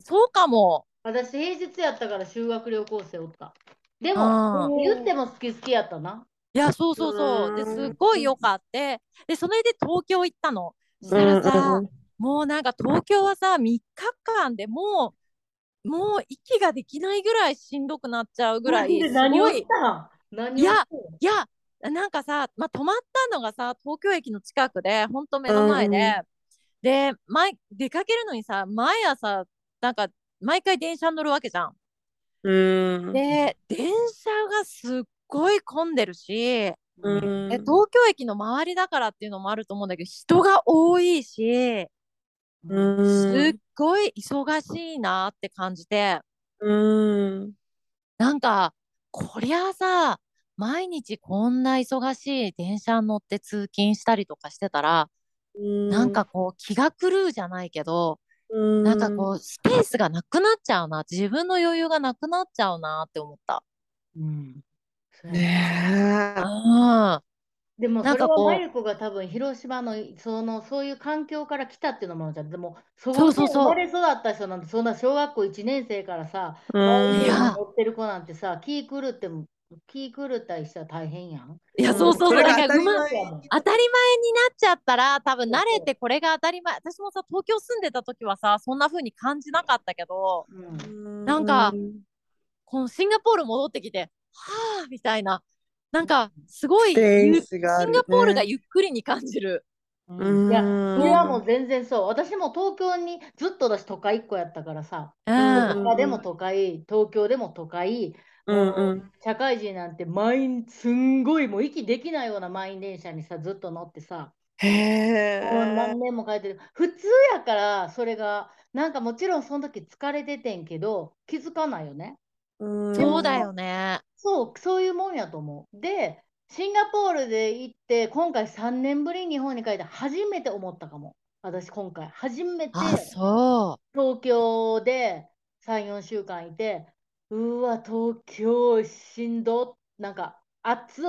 [0.04, 0.86] そうかも。
[1.04, 3.54] 私、平日やったから修学旅行生おった。
[4.02, 6.26] であも、言っても好き好きやったな。
[6.54, 7.56] いや、そうそうそう。
[7.56, 10.76] で、うんすっごい良かって、で、それで東京行ったの。
[11.02, 11.90] そしたうんらさ、うん
[12.20, 15.27] もうなんか東京はさ、3日間でもう、
[15.88, 19.50] もう息ができないぐらいしんどくなっちゃうぐらい、す何を。
[19.50, 20.12] した？
[20.56, 20.62] い。
[20.62, 20.86] や
[21.20, 21.48] いや、
[21.90, 22.96] なんかさ、まあ、泊まっ
[23.32, 26.26] たのがさ、東京駅の近くで、ほんと目の前で、うん
[26.82, 29.46] で、毎出かけるのにさ、毎朝、
[29.82, 30.08] なんか、
[30.40, 31.74] 毎回電車に乗るわけじゃん。
[32.44, 33.14] うん。
[33.14, 36.72] で、電車がすっごい混んでるし、
[37.02, 37.52] うん。
[37.52, 41.88] え東京駅の周りだからっていうのもあると思うんだけど、人が多いし、うん
[43.04, 46.22] すっごい忙しいなって感じて、
[46.60, 47.54] うん。
[48.18, 48.74] なんか、
[49.12, 50.20] こりゃあさ、
[50.58, 55.10] 毎日こんな忙しい電車に乗って通勤したりとかしてたら、
[55.90, 58.84] なんかこう気が狂うじゃないけど、うん。
[58.84, 63.64] なんかこうスペースがなくなっちゃうな、自分の余裕がなくなっちゃうなって思った。
[64.18, 64.62] うん。
[65.32, 65.32] ね。
[65.32, 66.42] ねえ。
[66.42, 67.22] うん。
[67.80, 68.46] でもそれはなんかこう。
[68.46, 72.50] マユコが多分広島のそのそういう環境から来たっていうのもあるじゃん。
[72.50, 73.48] でもそこでそうそう。
[73.48, 77.22] そう生まれ育った人なんてそんな小学校1年生からさ、うん。
[77.22, 77.54] いや。
[77.56, 79.46] 乗ってる子なんてさ、気狂っても
[79.86, 81.60] 気狂ったりしたら大変やん。
[81.78, 81.98] いや、うん。
[81.98, 82.96] そうそうそう、それがだから当たり前。
[82.96, 86.74] 当たり前になっちゃったら、多分慣れてこれが当たり前。
[86.76, 91.26] 私もさ、東京住んでた時はさ、そんな風に感じなかったけど、うん。
[91.26, 91.74] なんか
[92.66, 95.44] このシンガポール戻ってきて、はぁみたいな。
[95.92, 99.66] なんか、すごいスペゆースがあるねシンガポールがゆっくりに感じる。
[100.08, 102.08] うんいや、うんそれはもう全然そう。
[102.08, 105.36] 私も東京にずっと私都会っ子やったからさ、うん。
[105.36, 115.40] 大阪でも都会、東京でも都会、うんもううん社会人なんて満員、すんごいもう息できないような満員電車にさ、ずっと乗ってさ、へ
[115.76, 116.60] 何年も帰ってる。
[116.74, 122.18] 普通やから、それが、なんかもちろんその時疲れててんけど、気づかないよね。
[122.60, 124.00] うんそうだよね。
[124.16, 125.80] そう、そういうもんやと思う。
[125.80, 131.16] で、シンガポールで行って、今回3年ぶりに日本に帰って初めて思ったかも。
[131.44, 133.78] 私今回初めて東
[134.22, 135.30] 京で
[135.66, 136.88] 3、4週間いて、
[137.30, 141.06] うわ、東京しんど、なんか暑っ、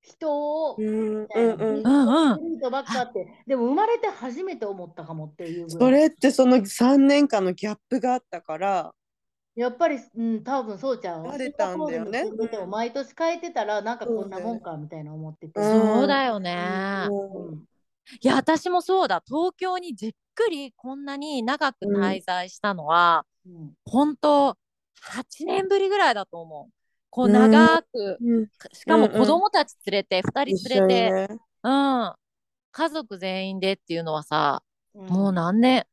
[0.00, 5.90] 人を、うんうんうんばっかあって、でも生まれて初めて思ったかもっていうぐそ。
[5.90, 8.92] れってその3年間のギャップがあったから
[9.58, 11.24] やっぱり、うん、多分そうちゃう？
[11.24, 15.60] 慣れたんだよねでても毎年変えてたら、なんかこんなもんかみたいな思ってて。
[15.60, 15.62] う。
[15.62, 17.06] うんそうだよね。
[17.10, 17.64] うんうん
[18.22, 19.22] いや、私もそうだ。
[19.26, 24.56] 東京にじっくりこんなに長く滞在したのは、うん本当
[25.02, 26.72] 8年ぶりぐらいだと思う。
[27.10, 32.14] こう長く、うんしかもうんうん子供たち連れて、2人一緒に連れて、ねうん。
[32.70, 34.62] 家族全員でっていうのはさ、
[34.94, 35.84] うんもう何年、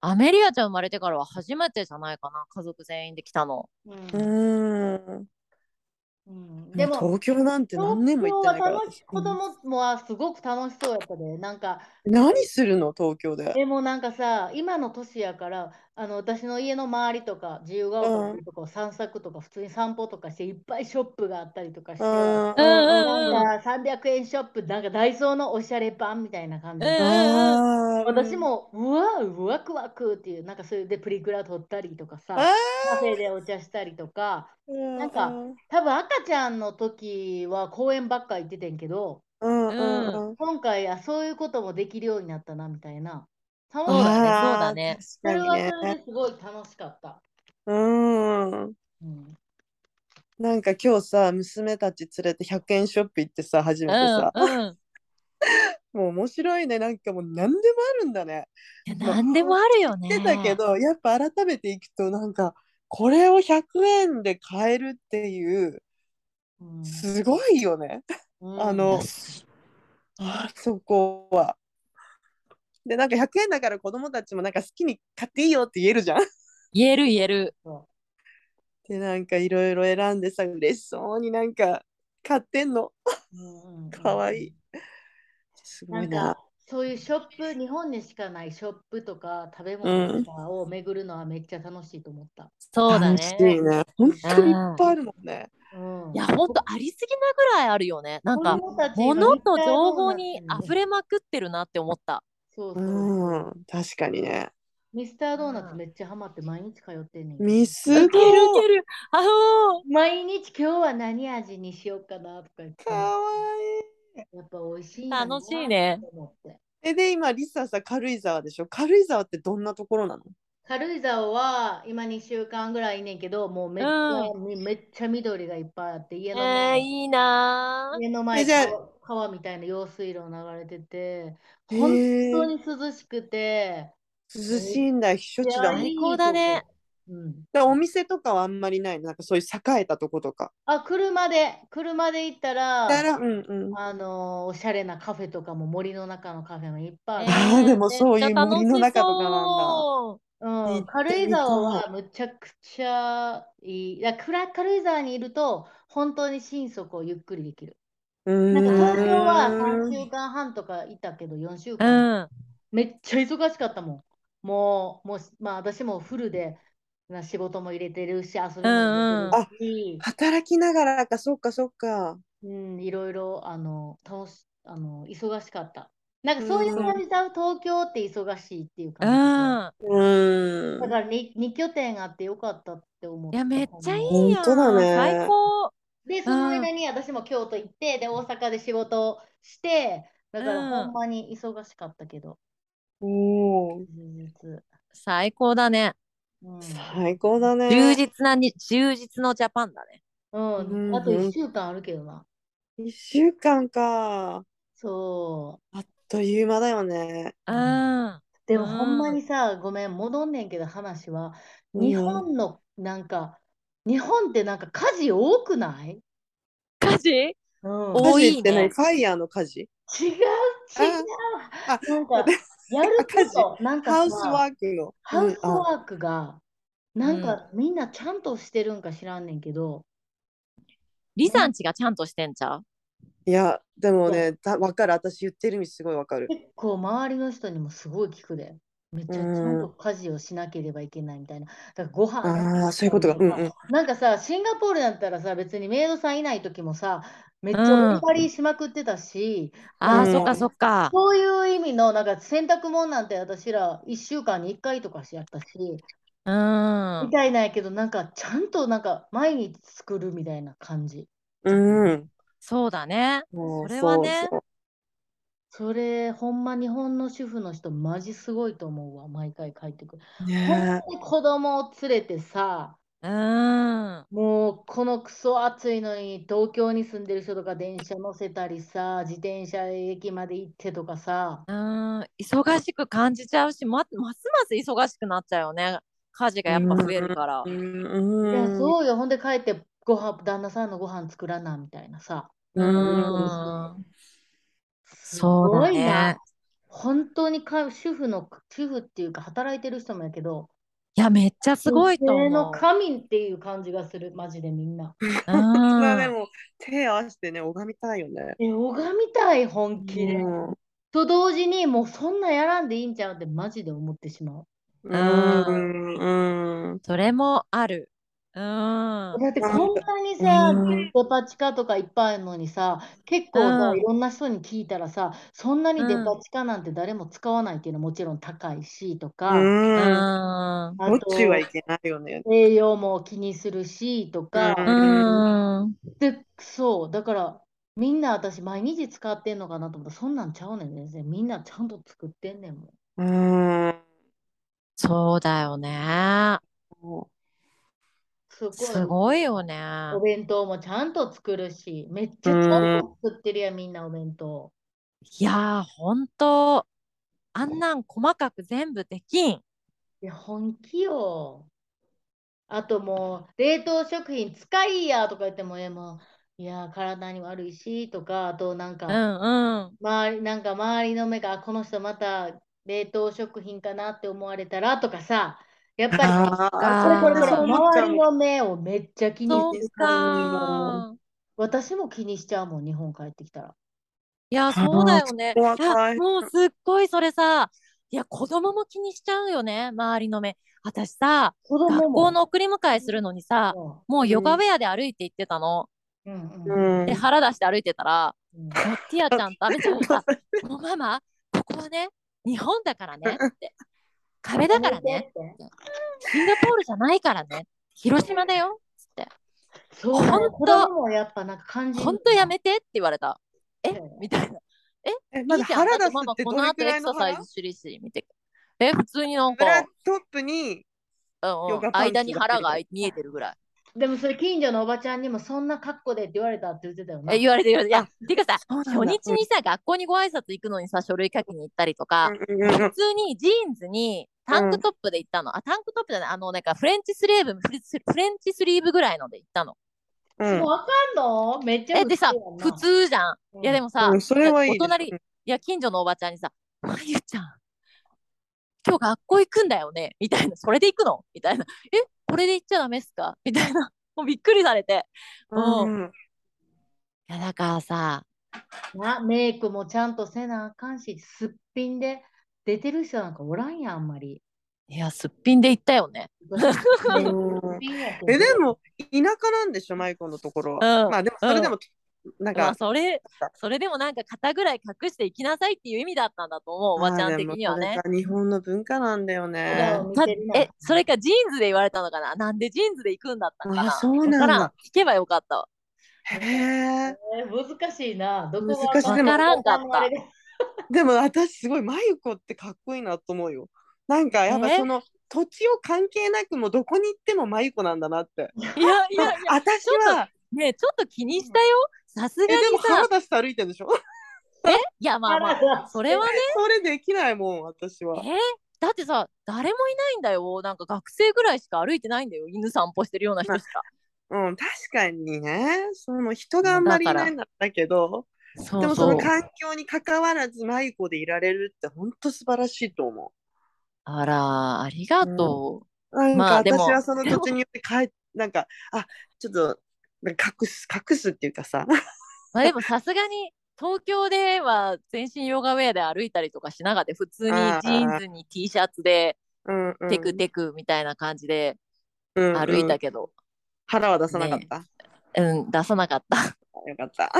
[0.00, 3.68] アメリアちゃん生まれてからは初めてじゃないかな、家族全員で来たの。
[3.86, 4.08] うん。
[4.12, 5.26] うん。
[6.26, 6.72] うん。
[6.72, 12.92] でも、東京なんて何年も行ってないから東京は楽し子供もはすごく楽しそうやったで、なんか、何するの？
[12.92, 13.52] 東京で。
[13.54, 26.98] でもなんかさ、今の年やから、あの私の家の周りとか、自由が丘とこ散策とか、普通に散歩とかして、いっぱいショップがあったりとかして、なんか300円ショップ、なんかダイソーのおしゃれ版みたいな感じで。
[28.06, 32.54] 私も、うわ、ワクワクっていう、なんかそれでプリクラ撮ったりとかさ、あ
[32.90, 35.32] カフェでお茶したりとか、ーなんか
[35.68, 40.36] 多分赤ちゃんの時は公園ばっか行っててんけど、うんうんうん。
[40.36, 43.26] 今回あそういうこともできるようになったなみたいな。
[43.72, 44.42] 楽しそうだねかった。
[44.42, 44.96] そうだね。
[45.00, 45.70] それは確かにね。
[45.80, 47.22] それですごい楽しかった。
[47.66, 48.64] うん。
[49.00, 49.36] うん、
[50.38, 54.78] なんか今日さ娘たち連れて100円ショップ行ってさ初めてさ、うんうん。
[55.92, 56.78] もう面白いね。
[56.78, 57.52] なんかもう何でも
[58.00, 58.48] あるんだね。
[58.86, 60.08] いや何でもあるよね。
[60.08, 62.54] 言ってたけどやっぱ改めていくとなんか
[62.88, 65.82] これを100円で買えるっていう
[66.60, 66.84] うん。
[66.84, 69.00] すごいよね、うんあの
[70.18, 71.56] あそこは。
[72.84, 76.18] でなんか100円だから子供たちもなんか好きに買っていいよって言えるじゃん。
[76.72, 77.54] 言える言える。
[77.62, 77.88] そ
[78.88, 81.82] でなんかいろいろ選んでさ嬉しそうになんか
[82.22, 82.92] 買ってんの。
[83.90, 84.54] かわいい。
[85.62, 86.40] すごなないんか。
[86.70, 92.50] そういうショップ、日本にしかないショップとか食べ物とかを巡るのはめっちゃ楽しいと思った。
[92.58, 93.60] そうだ楽しいね。
[93.62, 93.84] ね。
[93.96, 95.50] 本当にいっぱいあるもんね。
[95.74, 98.20] うんいや、ほんとありすぎなぐらいあるよね。
[98.24, 98.56] なんか、
[98.96, 102.24] 物と情報に溢れまくってるなって思った。
[102.54, 103.30] そうそうう。
[103.50, 104.50] ん、確かにね。
[104.94, 107.42] ミスタードーナツめっちゃハマって毎日通ってんねん。
[107.42, 108.84] ミスいけるける。
[109.10, 113.18] あの毎日今日は何味にしようかなとか言ってかわ
[114.16, 114.36] いい。
[114.36, 116.58] やっぱ美味しい楽しいねと思って。
[116.80, 118.66] えで今リサさ軽井沢でしょ？
[118.66, 120.22] 軽井沢ってどんなところなの？
[120.68, 131.36] 軽井沢は今2週間ぐらいいんねんけど、もうめっちゃ、みめっちゃ緑がいっぱいあって、家のえー、前、いいなー家の前川川みたいな用水路流れてて、
[131.70, 133.94] へ本ー当に涼しくて、
[134.34, 135.80] 涼しいんだ、避暑地だもん。
[135.80, 136.66] 最高だね。
[137.08, 138.98] うん、でお店とかはあんまりない？
[139.00, 140.52] のなんかそういう栄えたとことか。
[140.66, 143.74] あ、車で、車で行ったら、だから、うんうん。
[143.74, 147.32] あのおしゃれなカフェとかも森の中のカフェもいっぱいある。
[147.32, 153.98] あーでもそういう森の中とかなんだそううん、軽井沢はむちゃくちゃいい。
[153.98, 157.76] いやくら軽井沢にいると本当に心底ゆっくりできる。
[158.26, 162.30] うーんなんか東京は3週間半とかいたけど4週う間、ん。
[162.72, 163.94] めっちゃ忙しかったも
[164.44, 164.46] ん。
[164.46, 166.58] もう、もうまあ私もフルで
[167.08, 169.62] な仕事も入れてるし、遊びも入れてるし、
[169.98, 172.18] 働きながらか、そっかそっか。
[172.42, 175.90] うん、いろいろあの楽しあの忙しかった。
[176.28, 179.86] なんかそういう感じだ、東京って忙しいっていうう感じ。
[179.86, 180.88] うーんだ。
[180.88, 183.36] から 2, 2拠点あってよかったって思った。
[183.36, 184.44] いや、めっちゃいいやん。
[184.44, 185.72] 本当だね最高。
[186.04, 192.38] で、その間に私も京都行って、で、大阪で仕事をして、だからうんほんまに忙しかったけど、
[193.00, 194.62] おー充実。
[194.92, 195.94] 最高だね。
[196.42, 196.60] うん。
[196.62, 197.70] 最高だね。
[197.70, 200.02] 充実なに、充実のジャパンだね。
[200.32, 202.26] うん、うんあと1週間あるけどな。
[202.76, 204.44] 一週間か。
[204.76, 207.34] そあっという間だよね。
[207.46, 208.06] うん。
[208.08, 208.22] う。
[208.46, 211.34] でもうんほんまにさ、ごめん、戻んねんけど話は、
[211.74, 213.38] うん日本のなんか、
[213.86, 216.00] 日本ってなんか家事多くない？
[216.80, 217.36] 家事？
[217.62, 217.92] うん。
[217.92, 218.62] 多い火事って何？
[218.62, 219.60] ねファイヤーの火事？
[219.60, 219.68] 違う、
[220.08, 220.18] 違う。
[221.66, 222.24] あなんか、
[222.70, 224.94] やること、なんかハウスワさ、ークの。
[225.02, 226.40] ハウスワークが、
[226.94, 229.84] なんかみんなちゃんとしてるんか知らんねんけど、
[231.16, 232.62] リサんちがちゃんとしてんちゃう？
[233.26, 234.92] いや、でもね、た分かる。
[234.94, 236.34] 私言ってる意味すごい分かる。
[236.36, 238.56] 結構周りの人にもすごい聞くで。
[238.92, 241.46] めっちゃちゃんと家事をしなければいけないみたいな。
[241.46, 243.16] だからご飯ああ、そういうことが。
[243.16, 243.52] うんうん。
[243.68, 247.02] なんかさ、シンガポールだったらさ、別にメイドさんいない時もさ、
[247.42, 250.94] めっちゃうんデリバリーしまくってたし、ああ、うんそっかそっか。
[250.94, 255.84] そういう意味のなんか洗濯物なんて私ら1週間に1回とかしやったし、
[256.24, 256.34] うん
[257.00, 257.10] み。
[257.10, 261.08] たいなんやけど、なんかちゃんとなんか毎日作るみたいな感じ。
[261.42, 261.52] う
[261.88, 262.10] ん。
[262.40, 263.22] そうだね。
[263.32, 264.44] もうそれはねそうそう
[265.50, 270.02] それ、ほんま日本の主婦の人、マジすごいと思うわ、毎回帰ってくる。
[270.42, 274.08] ほんねまに子供を連れてさ、うん。
[274.10, 282.00] もうこのクソ暑いのに東京に住んでる人とか電車乗せたりさ、自転車で駅まで行ってとかさ、うん。
[282.18, 285.78] 忙しく感じちゃうし、ま、ますます忙しくなっちゃうよね。
[286.12, 287.50] 家事がやっぱ増えるからう。
[287.50, 287.86] ん
[288.30, 293.86] いうんや、そうよ、ほんで帰ってご飯、旦那さんのご飯作らなみたいなさ、ううんん。
[294.86, 296.18] すごいなね。。
[296.66, 300.50] 本当にか主婦の、主婦っていうか働いてる人もやけど、
[300.96, 302.48] いや、めっちゃすごいと思う。
[302.50, 304.96] 神っていう感じがする、マジでみんな。
[305.78, 306.14] まあでうん。
[306.14, 308.38] も手合わせてね拝みたいよね。
[308.40, 310.28] え、拝みたい、本気で。
[310.50, 310.58] うん
[310.92, 314.48] と同時に、もうそんなやらんでいいんちゃうってマジで思ってしまう。
[314.84, 317.90] うんうんそれもある。
[318.40, 319.20] うん。
[319.20, 330.08] だってこんなにさ、うんデパ地下とかいっぱいあるのにさ、結構さ、うんいろんな人に聞いたらさ、そんなにデうんパ地下なんて誰も使わないっていうのはもちろん高いしとか、ううん。
[330.72, 330.78] ん。
[330.78, 332.24] あどっちはいとけないよね。
[332.30, 334.70] 栄養も気にするしとか、う
[335.70, 335.74] ん。
[336.00, 337.44] で、そう、だから
[337.76, 341.06] みんな私毎日使ってんのかなと思ったらそんなんちゃうねん全然。
[341.08, 342.70] みんなちゃんと作ってんねんもん。
[342.96, 343.82] うん。
[344.76, 346.38] そうだよね。
[348.38, 348.78] すごい。
[348.78, 349.54] すごいよね。
[349.90, 354.50] お弁当もちゃんと作るし、めっちゃちゃんと作ってるやん、みんなお弁当。
[355.20, 356.66] いやー、ほんと、
[357.34, 359.42] あんなん細かく全部できん。
[360.00, 361.48] いや、本気よ。
[362.48, 365.96] あともう、冷凍食品使いやとか言っても、え、も
[366.38, 369.78] う、いや、体に悪いしとか、あとなんか、うんうん。
[369.82, 375.40] 周り、なんか周りの目が、あこの人また冷凍食品かなって思われたらとかさ、
[375.78, 376.12] やっぱり、
[376.52, 377.44] あこれこれこれ、あ、そう。
[377.44, 379.70] 周りの目をめっちゃ気にしてる。
[379.70, 380.98] かー。
[381.36, 383.56] 私も気にしちゃうもん、日本帰ってきたら。
[384.30, 385.36] いや、そうだよね。
[385.36, 387.50] あーいや、怖いもうすっごいそれさ、
[387.90, 390.36] いや、子供も気にしちゃうよね、周りの目。
[390.62, 391.80] 私さ、子供も。
[391.80, 395.68] 学校の送り迎えするのにさ、うもうヨガウェアで歩いて行ってたの。
[396.06, 400.04] んうんううんんで、腹出して歩いてたら、うんもうティアちゃんとアメちゃんがさ、
[400.42, 401.00] もうママ、
[401.32, 401.88] ここはね、
[402.24, 403.54] 日本だからねって。
[404.28, 405.10] 壁だからね。
[406.12, 407.46] シンガポールじゃないからね。
[407.74, 408.60] 広島だよ。
[408.76, 409.08] つって。
[409.72, 413.18] そうほんと子供もやっぱなんか感じるほんとやめてって言われた。
[413.62, 413.70] え？
[413.70, 414.38] うんみたいな。
[415.12, 418.06] え、まだ腹出すママこのってどれく後エクササイらいの腹ズするし、見て。
[418.60, 419.44] え、普通になんか、
[419.84, 420.64] トップに
[421.22, 423.34] うんうん間に腹が見えてるぐらい。
[423.76, 427.12] でもそれ近所のおばちゃんにもそんな格好でって言われたって言ってたよな。
[427.12, 427.68] え、言われてる。
[427.68, 435.36] いや、てかさ、初日にさ、学校にご挨拶行くのにさ、書類書きに行ったりとか、うんうんうん普通にジーンズにタンクトップで行ったの。
[435.36, 439.56] あ、タンクトップじゃない、あの、なんかフレンチスリーブ、フレフレンチスリーブぐらいので行ったの。
[440.18, 441.40] うんもうわかんの？
[441.42, 443.16] めっちゃえ、でさ普通やん、な普通じゃん。
[443.42, 444.92] いや、でもさ、うんそれはいいお隣、い
[445.24, 447.24] や、近所のおばちゃんにさ、まゆちゃん、
[448.66, 449.94] 今日学校行くんだよね？
[450.00, 451.04] みたいな、それで行くの？
[451.14, 451.46] みたいな。
[451.72, 453.16] え、これで行っちゃダメっすか？
[453.24, 453.70] みたいな。
[453.94, 454.86] もうびっくりされて。
[455.30, 455.44] うん。
[455.44, 455.92] いうん
[457.08, 458.02] や、だからさ、
[458.74, 462.02] なメイクもちゃんとせなあかんし、すっぴんで
[462.48, 464.22] 出てる人なんかおらんやん、あんまり。
[464.68, 466.08] いや、すっぴんで行ったよね。
[468.08, 470.56] えでも田舎なんでしょマイコのところ。
[470.56, 470.90] は、うん。
[470.90, 471.58] まあでもそれでも、
[472.18, 473.02] なんまあ、かそれ、
[473.34, 477.78] それでもなんか肩ぐらい隠していきなさいっていう意味だったんだと思う、おばちゃん的にはね。
[477.84, 479.82] 日本の文化なんだよね。
[480.34, 482.14] え、それかジーンズで言われたのかな？
[482.14, 483.68] なんでジーンズで行くんだったのかな？
[483.68, 484.20] あそうなんだ。
[484.20, 485.48] だから聞けばよかったわ。
[486.10, 486.18] へえ
[486.88, 486.96] え
[487.30, 488.30] 難しいな。
[488.32, 488.88] どこが難しい。
[488.88, 489.90] わからんかった
[490.70, 493.48] ででも私すごいマユコってかっこいいなと思うよ。
[493.86, 494.56] なんかやっぱえ？
[494.58, 498.30] その土地を関係なくもうどこに行ってもマユコなんだなって。
[498.36, 501.56] いやいやいや、 私はねえちょっと気にしたよ。
[501.86, 503.68] さすがえでも腹、出して歩いてるんでしょ？
[504.80, 505.30] いやまあま
[505.64, 508.02] あ、それはね、それできないもん私は。
[508.04, 508.10] え？
[508.60, 510.42] だってさ、誰もいないんだよ。
[510.42, 512.28] なんか学生ぐらいしか歩いてないんだよ。
[512.28, 513.62] 犬散歩してるような人しか。
[514.10, 515.68] うん確かにね。
[515.72, 518.06] その人があんまりいないんだけど
[518.38, 523.12] そうでもその環境に関わらずマユコでいられるって本当素晴らしいと思
[523.84, 525.62] あら、ありがと
[525.92, 525.96] う。
[525.96, 528.86] なんかまあでも私はその土地によって帰っ なんかあ
[529.18, 529.60] ちょっと
[530.02, 531.66] なんか隠す隠すっていうかさ。
[531.66, 531.72] う。
[532.34, 539.88] まあでもさすがに東京では全身ヨガウェアで歩いたりとかしながら普通にジーンズに T シャツでうんうん。
[539.88, 541.56] テクテクみたいな感じで
[542.14, 542.46] うんうん。
[542.46, 543.10] 歩いたけど、
[543.66, 544.64] 腹は出さなかった、
[545.22, 546.36] うん、出さなかった。
[546.68, 547.10] よかった。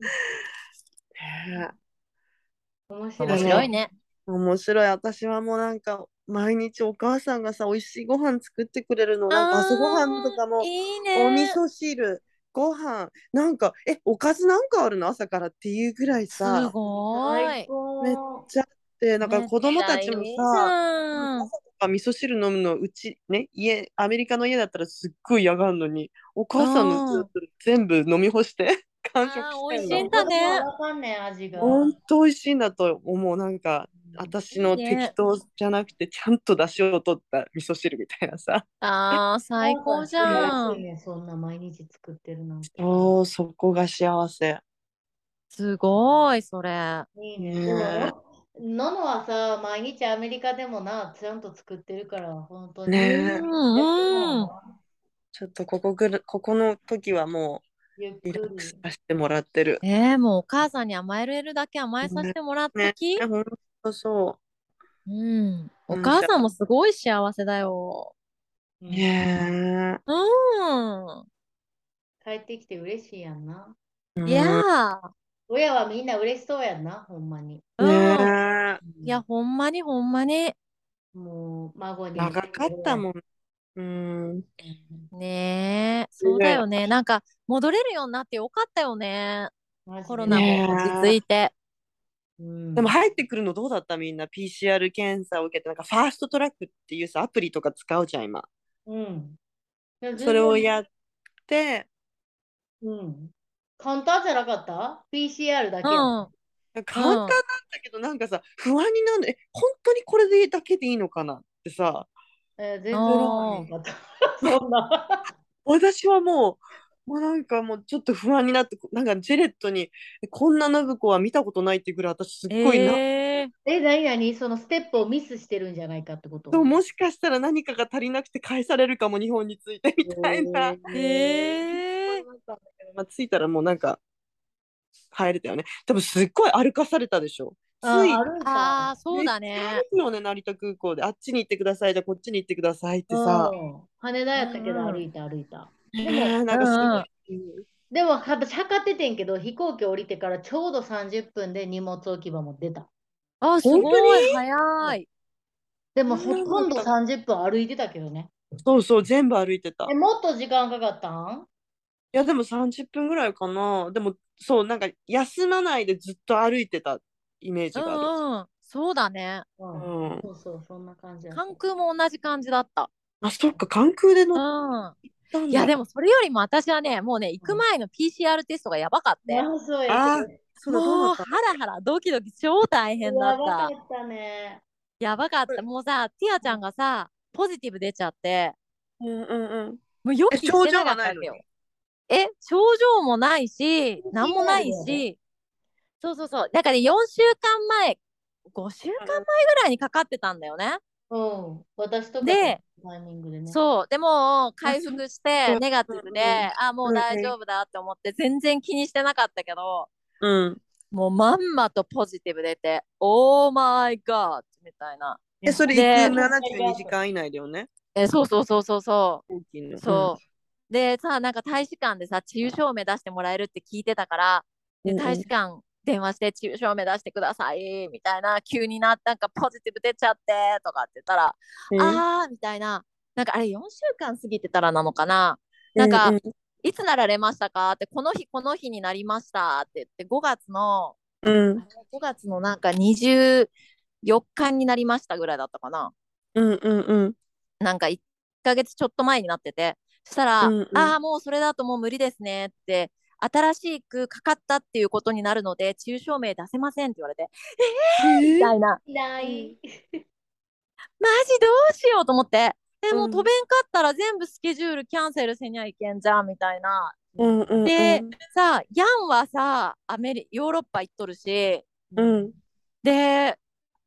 [0.00, 1.70] ね
[2.88, 3.28] 面白い。
[3.28, 3.90] 面白いね。
[3.92, 4.86] え面白い。
[4.86, 9.28] 私はもうなんか毎日お母さんがさ、美味しいご飯作ってくれるの。
[9.28, 11.24] なんか朝ごはんとかもいいね。
[11.24, 12.22] お味噌汁、
[12.52, 15.06] ご飯、なんか、え、おかずなんかあるの？
[15.06, 17.68] 朝からっていうぐらいすさ、ごい。
[18.02, 18.16] めっ
[18.48, 18.64] ちゃ
[19.00, 20.74] で、なんか子供たちもさ、
[21.80, 27.26] か味噌汁飲むのうちね家アメリカの家だったらすっごい嫌がるのにお母さんの
[27.64, 31.60] 全部飲み干して完食あー美味しいんだねわかんねえ味が。
[31.60, 40.98] 本当美味しいんだと思うなんか私の適当じゃなくてちゃんと出汁を取った味噌汁みたいなさあー最高じゃん。
[40.98, 42.68] そんな毎日作ってるなんて。
[42.76, 44.58] そうそこが幸せ
[45.48, 47.02] すごい、それ。
[47.20, 48.12] いいね。
[48.60, 52.92] ののはさ、毎日アメリカでもな、ちゃんと作ってるから、本当に。
[52.92, 54.48] ねえうんうん。
[55.32, 57.69] ちょっとここぐらここの時はもう
[58.24, 58.50] リラッ。
[58.56, 63.44] クスさせてもらってるえー、もうお母さんに甘えれるだけ甘えさせてもらったねき、ほん
[63.82, 64.38] とそ
[65.06, 65.70] うん。
[65.88, 68.14] おうん母さんもすごい幸せだよ。
[68.82, 70.12] うねう
[71.22, 71.26] ん。
[72.24, 73.76] 帰ってきて嬉しいやんな。
[74.16, 75.10] えいやー。
[75.48, 77.62] 親はみんな嬉しそうやんな、ほんまに。
[77.78, 77.86] うん。
[77.86, 80.54] ねいや、ほんまにほんまに。
[81.14, 82.18] もう孫に。
[82.18, 83.14] 長かったもん
[83.76, 84.44] うん
[85.12, 86.86] ねえ、そうだよね。
[86.86, 89.48] なんか、戻れるようになってよかったよね。
[90.06, 91.52] コロナねも落ち着いて。
[92.38, 98.44] うんでも入ってくるのどうだったみんな？PCR 検査を受けてなんかファーストトラックっていうさアプリとか使うじゃん今
[98.86, 99.36] うん。
[100.16, 100.84] それをやっ
[101.48, 101.88] て
[102.82, 103.30] うん。
[103.78, 106.22] 簡単じゃなかった ?PCR だけうやん。
[106.22, 106.28] ん。
[106.84, 107.34] 簡単なんだ
[107.82, 112.06] けどなんかさ不安になるのえ本当にこれでだけでいいのかなってさ
[112.58, 113.82] えー全然。
[115.64, 116.58] 私はもう
[117.06, 119.90] もうなんかもうちょっと不安になってなんかジェレットに
[120.22, 126.50] えこんな信子は見たことないってぐらい私すっごいな、えー、え、なになにそのステップをミスしてるんじゃないかってこと？
[126.52, 130.74] そうもしかしたら何かが足りなくて返されるかも日本についてみたいな。
[130.94, 132.24] えー、
[132.94, 133.98] まあ、着いたらもうなんか
[135.10, 135.64] 入れたよね。
[135.86, 137.54] でもすっごい歩かされたでしょ。
[137.82, 138.12] つい
[138.44, 139.82] ああそうだね。
[139.92, 141.02] よね、成田空港で。
[141.02, 143.50] あっちに行ってください、じゃあこっちに行ってくださいってさ。
[143.52, 145.70] うん羽田やったけど歩いた歩いた。
[145.92, 147.10] ねでもえなんかすごい
[147.92, 152.90] でも私測っててんけど飛行機降りてからちょうど30分で荷物置き場も出た。
[153.40, 155.08] あ、すごい、早い。
[155.94, 158.30] でもほとんどのだ30分歩いてたけどね。
[158.64, 159.86] そうそう、全部歩いてた。
[159.90, 161.46] え、いもっと時間かかったん？
[162.12, 163.90] や、でも30分ぐらいかな。
[163.92, 167.00] でも、そう、なんか休まないでずっと歩いてた
[167.40, 168.12] イメージうがある。
[168.36, 168.48] んうん。
[168.62, 169.42] そうだね。
[169.58, 172.90] うんうんそうそう、そんな感じ関空も同じ感じだった。
[173.22, 174.40] あ、そっか、関空で乗っう
[174.90, 174.96] ん。
[175.46, 179.38] いや、でもそれよりも私はね、もうね、行く前の PCR テストがやばかって。
[179.38, 180.24] あ
[180.62, 183.82] そうもうハラハラドキドキ超大変だやばったか。
[183.82, 184.60] ったね。
[184.98, 185.62] やばかった。
[185.62, 188.52] もうさ、ティアちゃんがさ、ポジティブ出ちゃって、
[189.00, 189.78] うんうんうん。
[190.04, 191.28] もう予期してなかったえ症状がないのに？
[192.10, 195.16] え、症状もないし、なんもないし、
[196.02, 196.50] そうそうそう。
[196.52, 197.98] だから4週間前、
[198.52, 199.24] 5週間前ぐ
[199.62, 200.76] らいにかかってたんだよね。
[201.10, 201.64] うん。
[201.76, 202.26] 私とか
[202.82, 203.52] タイミングでね。
[203.52, 203.88] そう。
[203.88, 209.88] でも、回復して、 ネガティブでうん、あ、もう大丈夫だって思って、全然気にしてなかったけど、
[210.20, 210.60] うん。
[210.90, 215.18] もうまんまとポジティブ出て、オーマイガーみたいな。
[215.42, 217.68] え、それで行く72時間以内だよね？
[217.94, 219.24] え、そうそうそうそうそ
[219.74, 219.78] う。
[219.78, 220.20] そ
[220.70, 220.72] う。
[220.72, 224.44] でさ、なんか大使館でさ、治癒証明出してもらえるって聞いてたから、
[224.84, 227.88] でうんうん大使館電話して治癒証明出してください。
[227.90, 230.32] みたいな、急にななんかポジティブ出ちゃって
[230.64, 231.34] とかって言ったら、
[231.70, 232.04] うん。
[232.04, 235.38] あーみたいな、なんかあれ4週間過ぎてたらなのかな、
[235.74, 236.16] なんか、
[236.62, 237.72] いつなられましたか？
[237.72, 239.60] って、この日この日になりました。
[239.62, 241.66] って言って、5月の、うん。
[241.90, 243.48] 5月のなんか24
[244.04, 245.92] 日になりましたぐらいだったかな。
[246.34, 247.14] うんうんうん。
[247.58, 248.00] なんか1
[248.42, 250.92] ヶ月ちょっと前になってて、そしたら、うんうん。
[250.92, 252.90] ああ、もうそれだともう無理ですねって、
[253.20, 257.28] 新しくかかったっていうことになるので、中証明出せませんって言われて、
[258.20, 259.58] みたいな、ない。
[260.98, 263.10] マジどうしようと思って、でもうん。
[263.10, 266.94] う飛べんかったら全部スケジュールキャンセルせにゃいけんじゃんみたいな。
[267.18, 267.64] うんうんうん。
[267.64, 268.02] で、
[268.34, 271.64] さ、ヤンはさ、アメリヨーロッパ行っとるし、
[271.96, 272.32] うん。
[272.82, 273.36] で、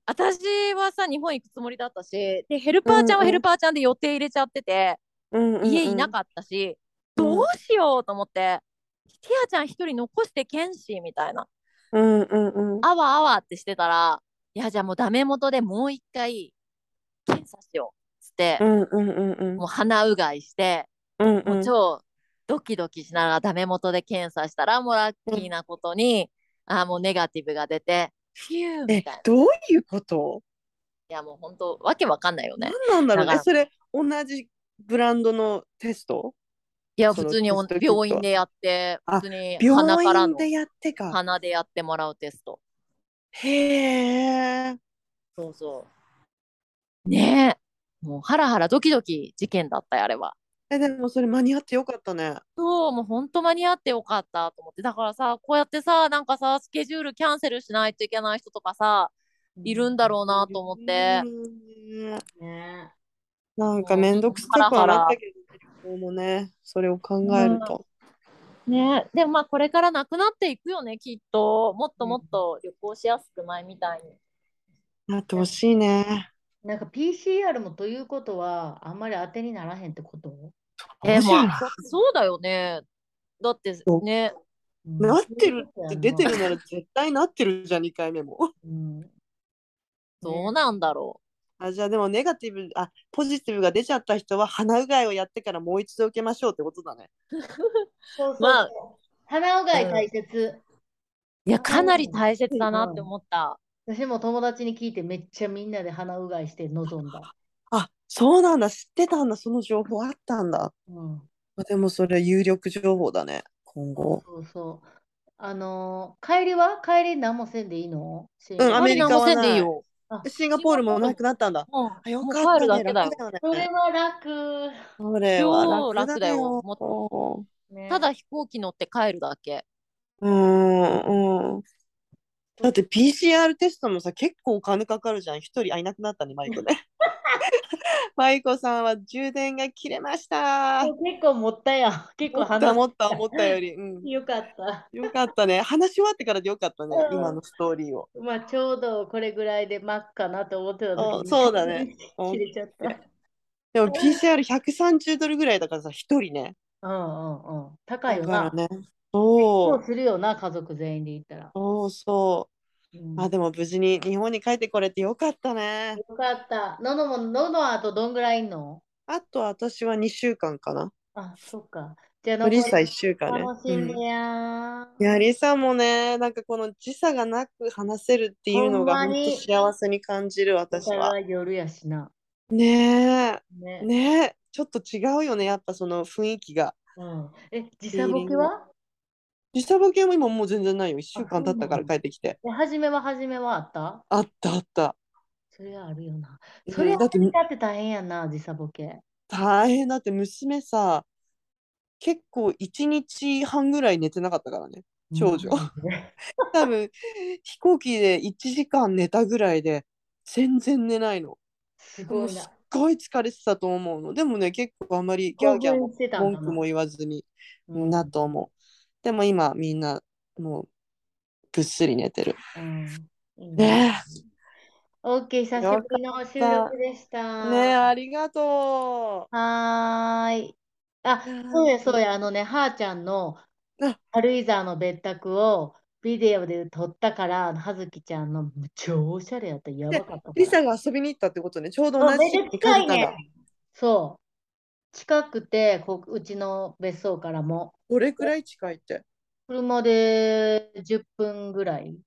[0.06, 4.98] 私はさ、日本行くつもりだったし、で、ヘルパーちゃんはヘルパーちゃんで予定入れちゃってて、
[5.32, 6.76] うんうん、家いなかったし、うん
[7.16, 8.60] どうしようと思って、
[9.24, 11.48] ティアちゃん一人残してけんし、みたいな。
[11.92, 12.86] うんうんうん。
[12.86, 14.22] あわあわってしてたら、
[14.54, 16.54] いや、じゃあもうダメ元でもう一回
[17.26, 18.24] 検査しよう。
[18.24, 20.86] つってう、んうんうんうんもう鼻うがいして、
[21.18, 22.02] うんうもうん超
[22.46, 26.30] ドキドキしながらダメ元で検査したら、もうラッキーなことに、
[26.66, 29.20] あもうネガティブが出て、フューみえたいな。
[29.20, 30.42] いどういうこと？
[31.10, 32.72] や、もう本当わけわかんないよね。
[32.90, 34.48] 何なんだろうねそれ同じ
[34.80, 36.34] ブランドのテスト？
[36.96, 42.60] いや、普通に病院でやって、あ普通に鼻からの病院でやってか鼻でやってもらうテスト。
[43.32, 44.78] へえ
[45.36, 45.88] そうそ
[47.06, 47.10] う。
[47.10, 47.58] ね
[48.04, 48.08] え。
[48.08, 50.36] もうハラハラドキドキ事件だったよ、あれは。
[50.70, 54.84] えでもそれ間に合ってよかったねそう、もう本当間に合ってよかったと思って。
[54.84, 59.10] だからさ、こうやってさ、なんかさ、スケジュールキャンセルしないといけない人とかさ、
[59.64, 61.22] いるんだろうなと思って。
[61.26, 62.94] うんね。
[63.56, 67.86] なんかめんどくさくはなったけど旅行もねそれを考えると、
[68.68, 69.18] ねえ。
[69.18, 71.74] でもまあこれからなくなっていくよね、きっと。
[71.74, 74.04] もっともっと旅行しやすくないみたいに。
[75.08, 76.32] なってほしいね
[76.64, 80.34] なんか PCR もということは、あんまり当てにならへんってこと？
[81.06, 82.82] えー、まあ、そそうだよね。
[83.42, 84.34] だってね、
[84.86, 89.02] なってるって出てるなら絶対なってるじゃん2回目もうん。
[89.02, 89.08] ね
[90.22, 91.20] どうなんだろ
[91.66, 97.10] あじゃあでもネガティブあポジティブが出ちゃった人は鼻うがいをやってからもう一度受けましょうってことだね
[98.18, 98.70] そうそうまあ
[99.26, 100.38] 鼻うがい大切。
[100.38, 100.62] う。
[101.46, 103.58] いや、かなり大切だなって思った。
[103.88, 107.34] 私も友達に聞いてめっちゃみんなで鼻うがいして臨んだ。
[107.72, 111.22] あそうなんだ知ってたんだその情報あったんだうん。
[111.56, 114.88] あでもそれ有力情報だね今後そうそう。
[115.38, 116.82] あのー帰りは？
[116.84, 118.30] 帰り何もせんでいいの？
[118.60, 119.84] うんアメリカはもせんでいいよ。
[120.24, 121.68] あシンガポールもなくなったんだ。
[121.72, 122.60] うんあよかったね。
[122.60, 123.04] 帰るだけだ。
[123.06, 123.40] よ楽だよね。
[123.42, 124.72] それは楽。
[124.98, 126.62] それは超楽だよ。
[126.62, 129.66] もね、ただ飛行機乗って帰るだけ。
[130.22, 131.64] ううんうん。
[132.62, 135.42] だって PCR テストもさ結構お金かかるじゃん。
[135.42, 136.88] 一人あいなくなったねマイコね
[138.16, 140.84] マイコさんは充電が切れました。
[140.84, 142.06] 結構持ったやん。
[142.18, 144.88] 結構話思った思ったより、うん、よかった。
[144.92, 145.62] よかったね。
[145.62, 147.18] 話し終わってからでよかったねうん。
[147.18, 148.10] 今のストーリーを。
[148.22, 151.96] まあちょうどこれぐらいでマックかなと思ってたにそうだね。
[152.18, 152.88] 切れちゃった。
[153.74, 156.56] でも PCR130 ドルぐらいだからさ一人ね。
[156.82, 157.70] うんうんうん。
[157.86, 158.52] 高いよな。
[158.52, 158.68] ね。
[159.14, 159.84] そう。
[159.84, 161.52] するよな、家族全員で行ったら。
[161.54, 162.53] そうそう
[162.94, 166.78] うんあでも無事に日本に帰ってこれてよかったねよかった。
[166.82, 168.82] ののも、ののはあとどんぐらいいんの？
[169.06, 171.96] あと私は2週間かなあ、そっか。
[172.24, 180.56] じゃあフリーさ1残り週間ね楽しんでうんやいや、リサもね、なんかこの時差がなく話せるっていうのが本当幸せに感じるー。
[180.56, 181.20] 私は。
[181.20, 182.12] 夜やしな。
[182.50, 183.86] ねねえ、。
[183.86, 186.76] ねえ、ちょっと違うよね、やっぱその雰囲気が。
[186.96, 188.68] うん、え、時差ボケは？
[189.54, 190.98] 時差ボケも今もう全然ないよ。
[190.98, 192.40] 1週間経ったから帰ってきて。
[192.44, 194.04] で初めは初めはあった？
[194.10, 194.96] あったあった。
[195.50, 196.40] それはあるよな。
[196.66, 199.00] うんそれだってだって大変やな、時差ボケ。
[199.28, 201.06] 大変だって娘さ、
[202.00, 204.84] 結構1日半ぐらい寝てなかったからね。
[205.16, 205.50] 長女
[206.54, 206.90] 多分
[207.44, 209.86] 飛行機で1時間寝たぐらいで
[210.26, 211.38] 全然寝ないの。
[211.78, 212.52] すごいなすっ。
[212.72, 214.14] ごい疲れてたと思うの。
[214.16, 217.24] でもね、結構あんまりギャーギャー文句も言わずに、
[217.68, 218.63] うんなと思う。
[219.04, 220.02] でも今みんな
[220.38, 220.70] もう
[221.52, 222.36] ぐっすり寝てる。
[222.58, 222.86] うん
[223.38, 223.94] ねね。
[225.04, 227.46] オッケー、久しぶりの収録でした。
[227.46, 230.58] え、ねえ、ありがとはーい。
[231.04, 233.48] あ、そうやそうや、あのね、はーちゃんのあ
[234.12, 240.34] 軽井沢の別宅をビデオで撮ったから、はずきちゃんの超おしゃれやった、やばかったから。
[240.36, 240.40] う。
[240.40, 241.70] リサが遊びに行ったってことね。
[241.70, 243.06] ちょうど同じ時期に。
[243.74, 244.23] そう。
[244.94, 247.74] 近くてこ、うちの別荘からも。
[247.90, 249.04] どれくらい近いって？
[249.48, 251.98] 車で10分ぐらい。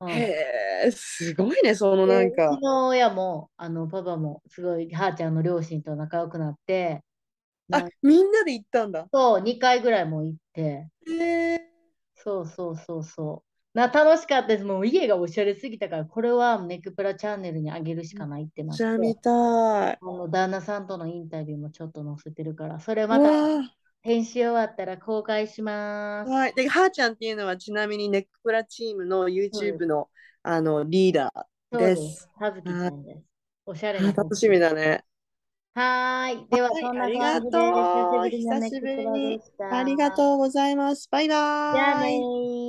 [0.00, 2.60] うんへえ、すごいね、そのなんでかうち。
[2.60, 7.02] の親も、あの、パパも、すごい、はーちゃんの両親と仲良くなって、
[7.68, 9.08] なあ、みんなで行ったんだ。
[9.12, 11.12] そう、2回ぐらいも行って、へ
[11.54, 11.66] え。
[12.16, 13.55] そうそうそうそう。
[13.76, 14.64] な、楽しかったです。
[14.64, 19.32] もう家がおしゃれすぎたから、これはネクプラチャンネルにあげるしかないってなって、じゃあ見たい。
[19.32, 23.62] あの旦那さんとのインタビューもちょっと載せてるから、それうまたわ
[24.00, 26.30] 編集終わったら公開します。
[26.30, 26.54] はい。
[26.54, 30.08] で、はーちゃんっていうのはちなみにネックプラチームの YouTube の,、
[30.42, 32.30] あのリーダーですす。。
[32.40, 33.20] はずきちゃんです。
[33.66, 35.04] おしゃれ楽しみだね。
[35.74, 36.48] はーい。
[36.48, 39.70] では、はいそんなありがとう感じで、久しぶりのネクプラ久しぶりに。
[39.78, 41.08] ありがとうございます。
[41.10, 41.74] バイバーイ。
[41.74, 42.65] じゃあねー。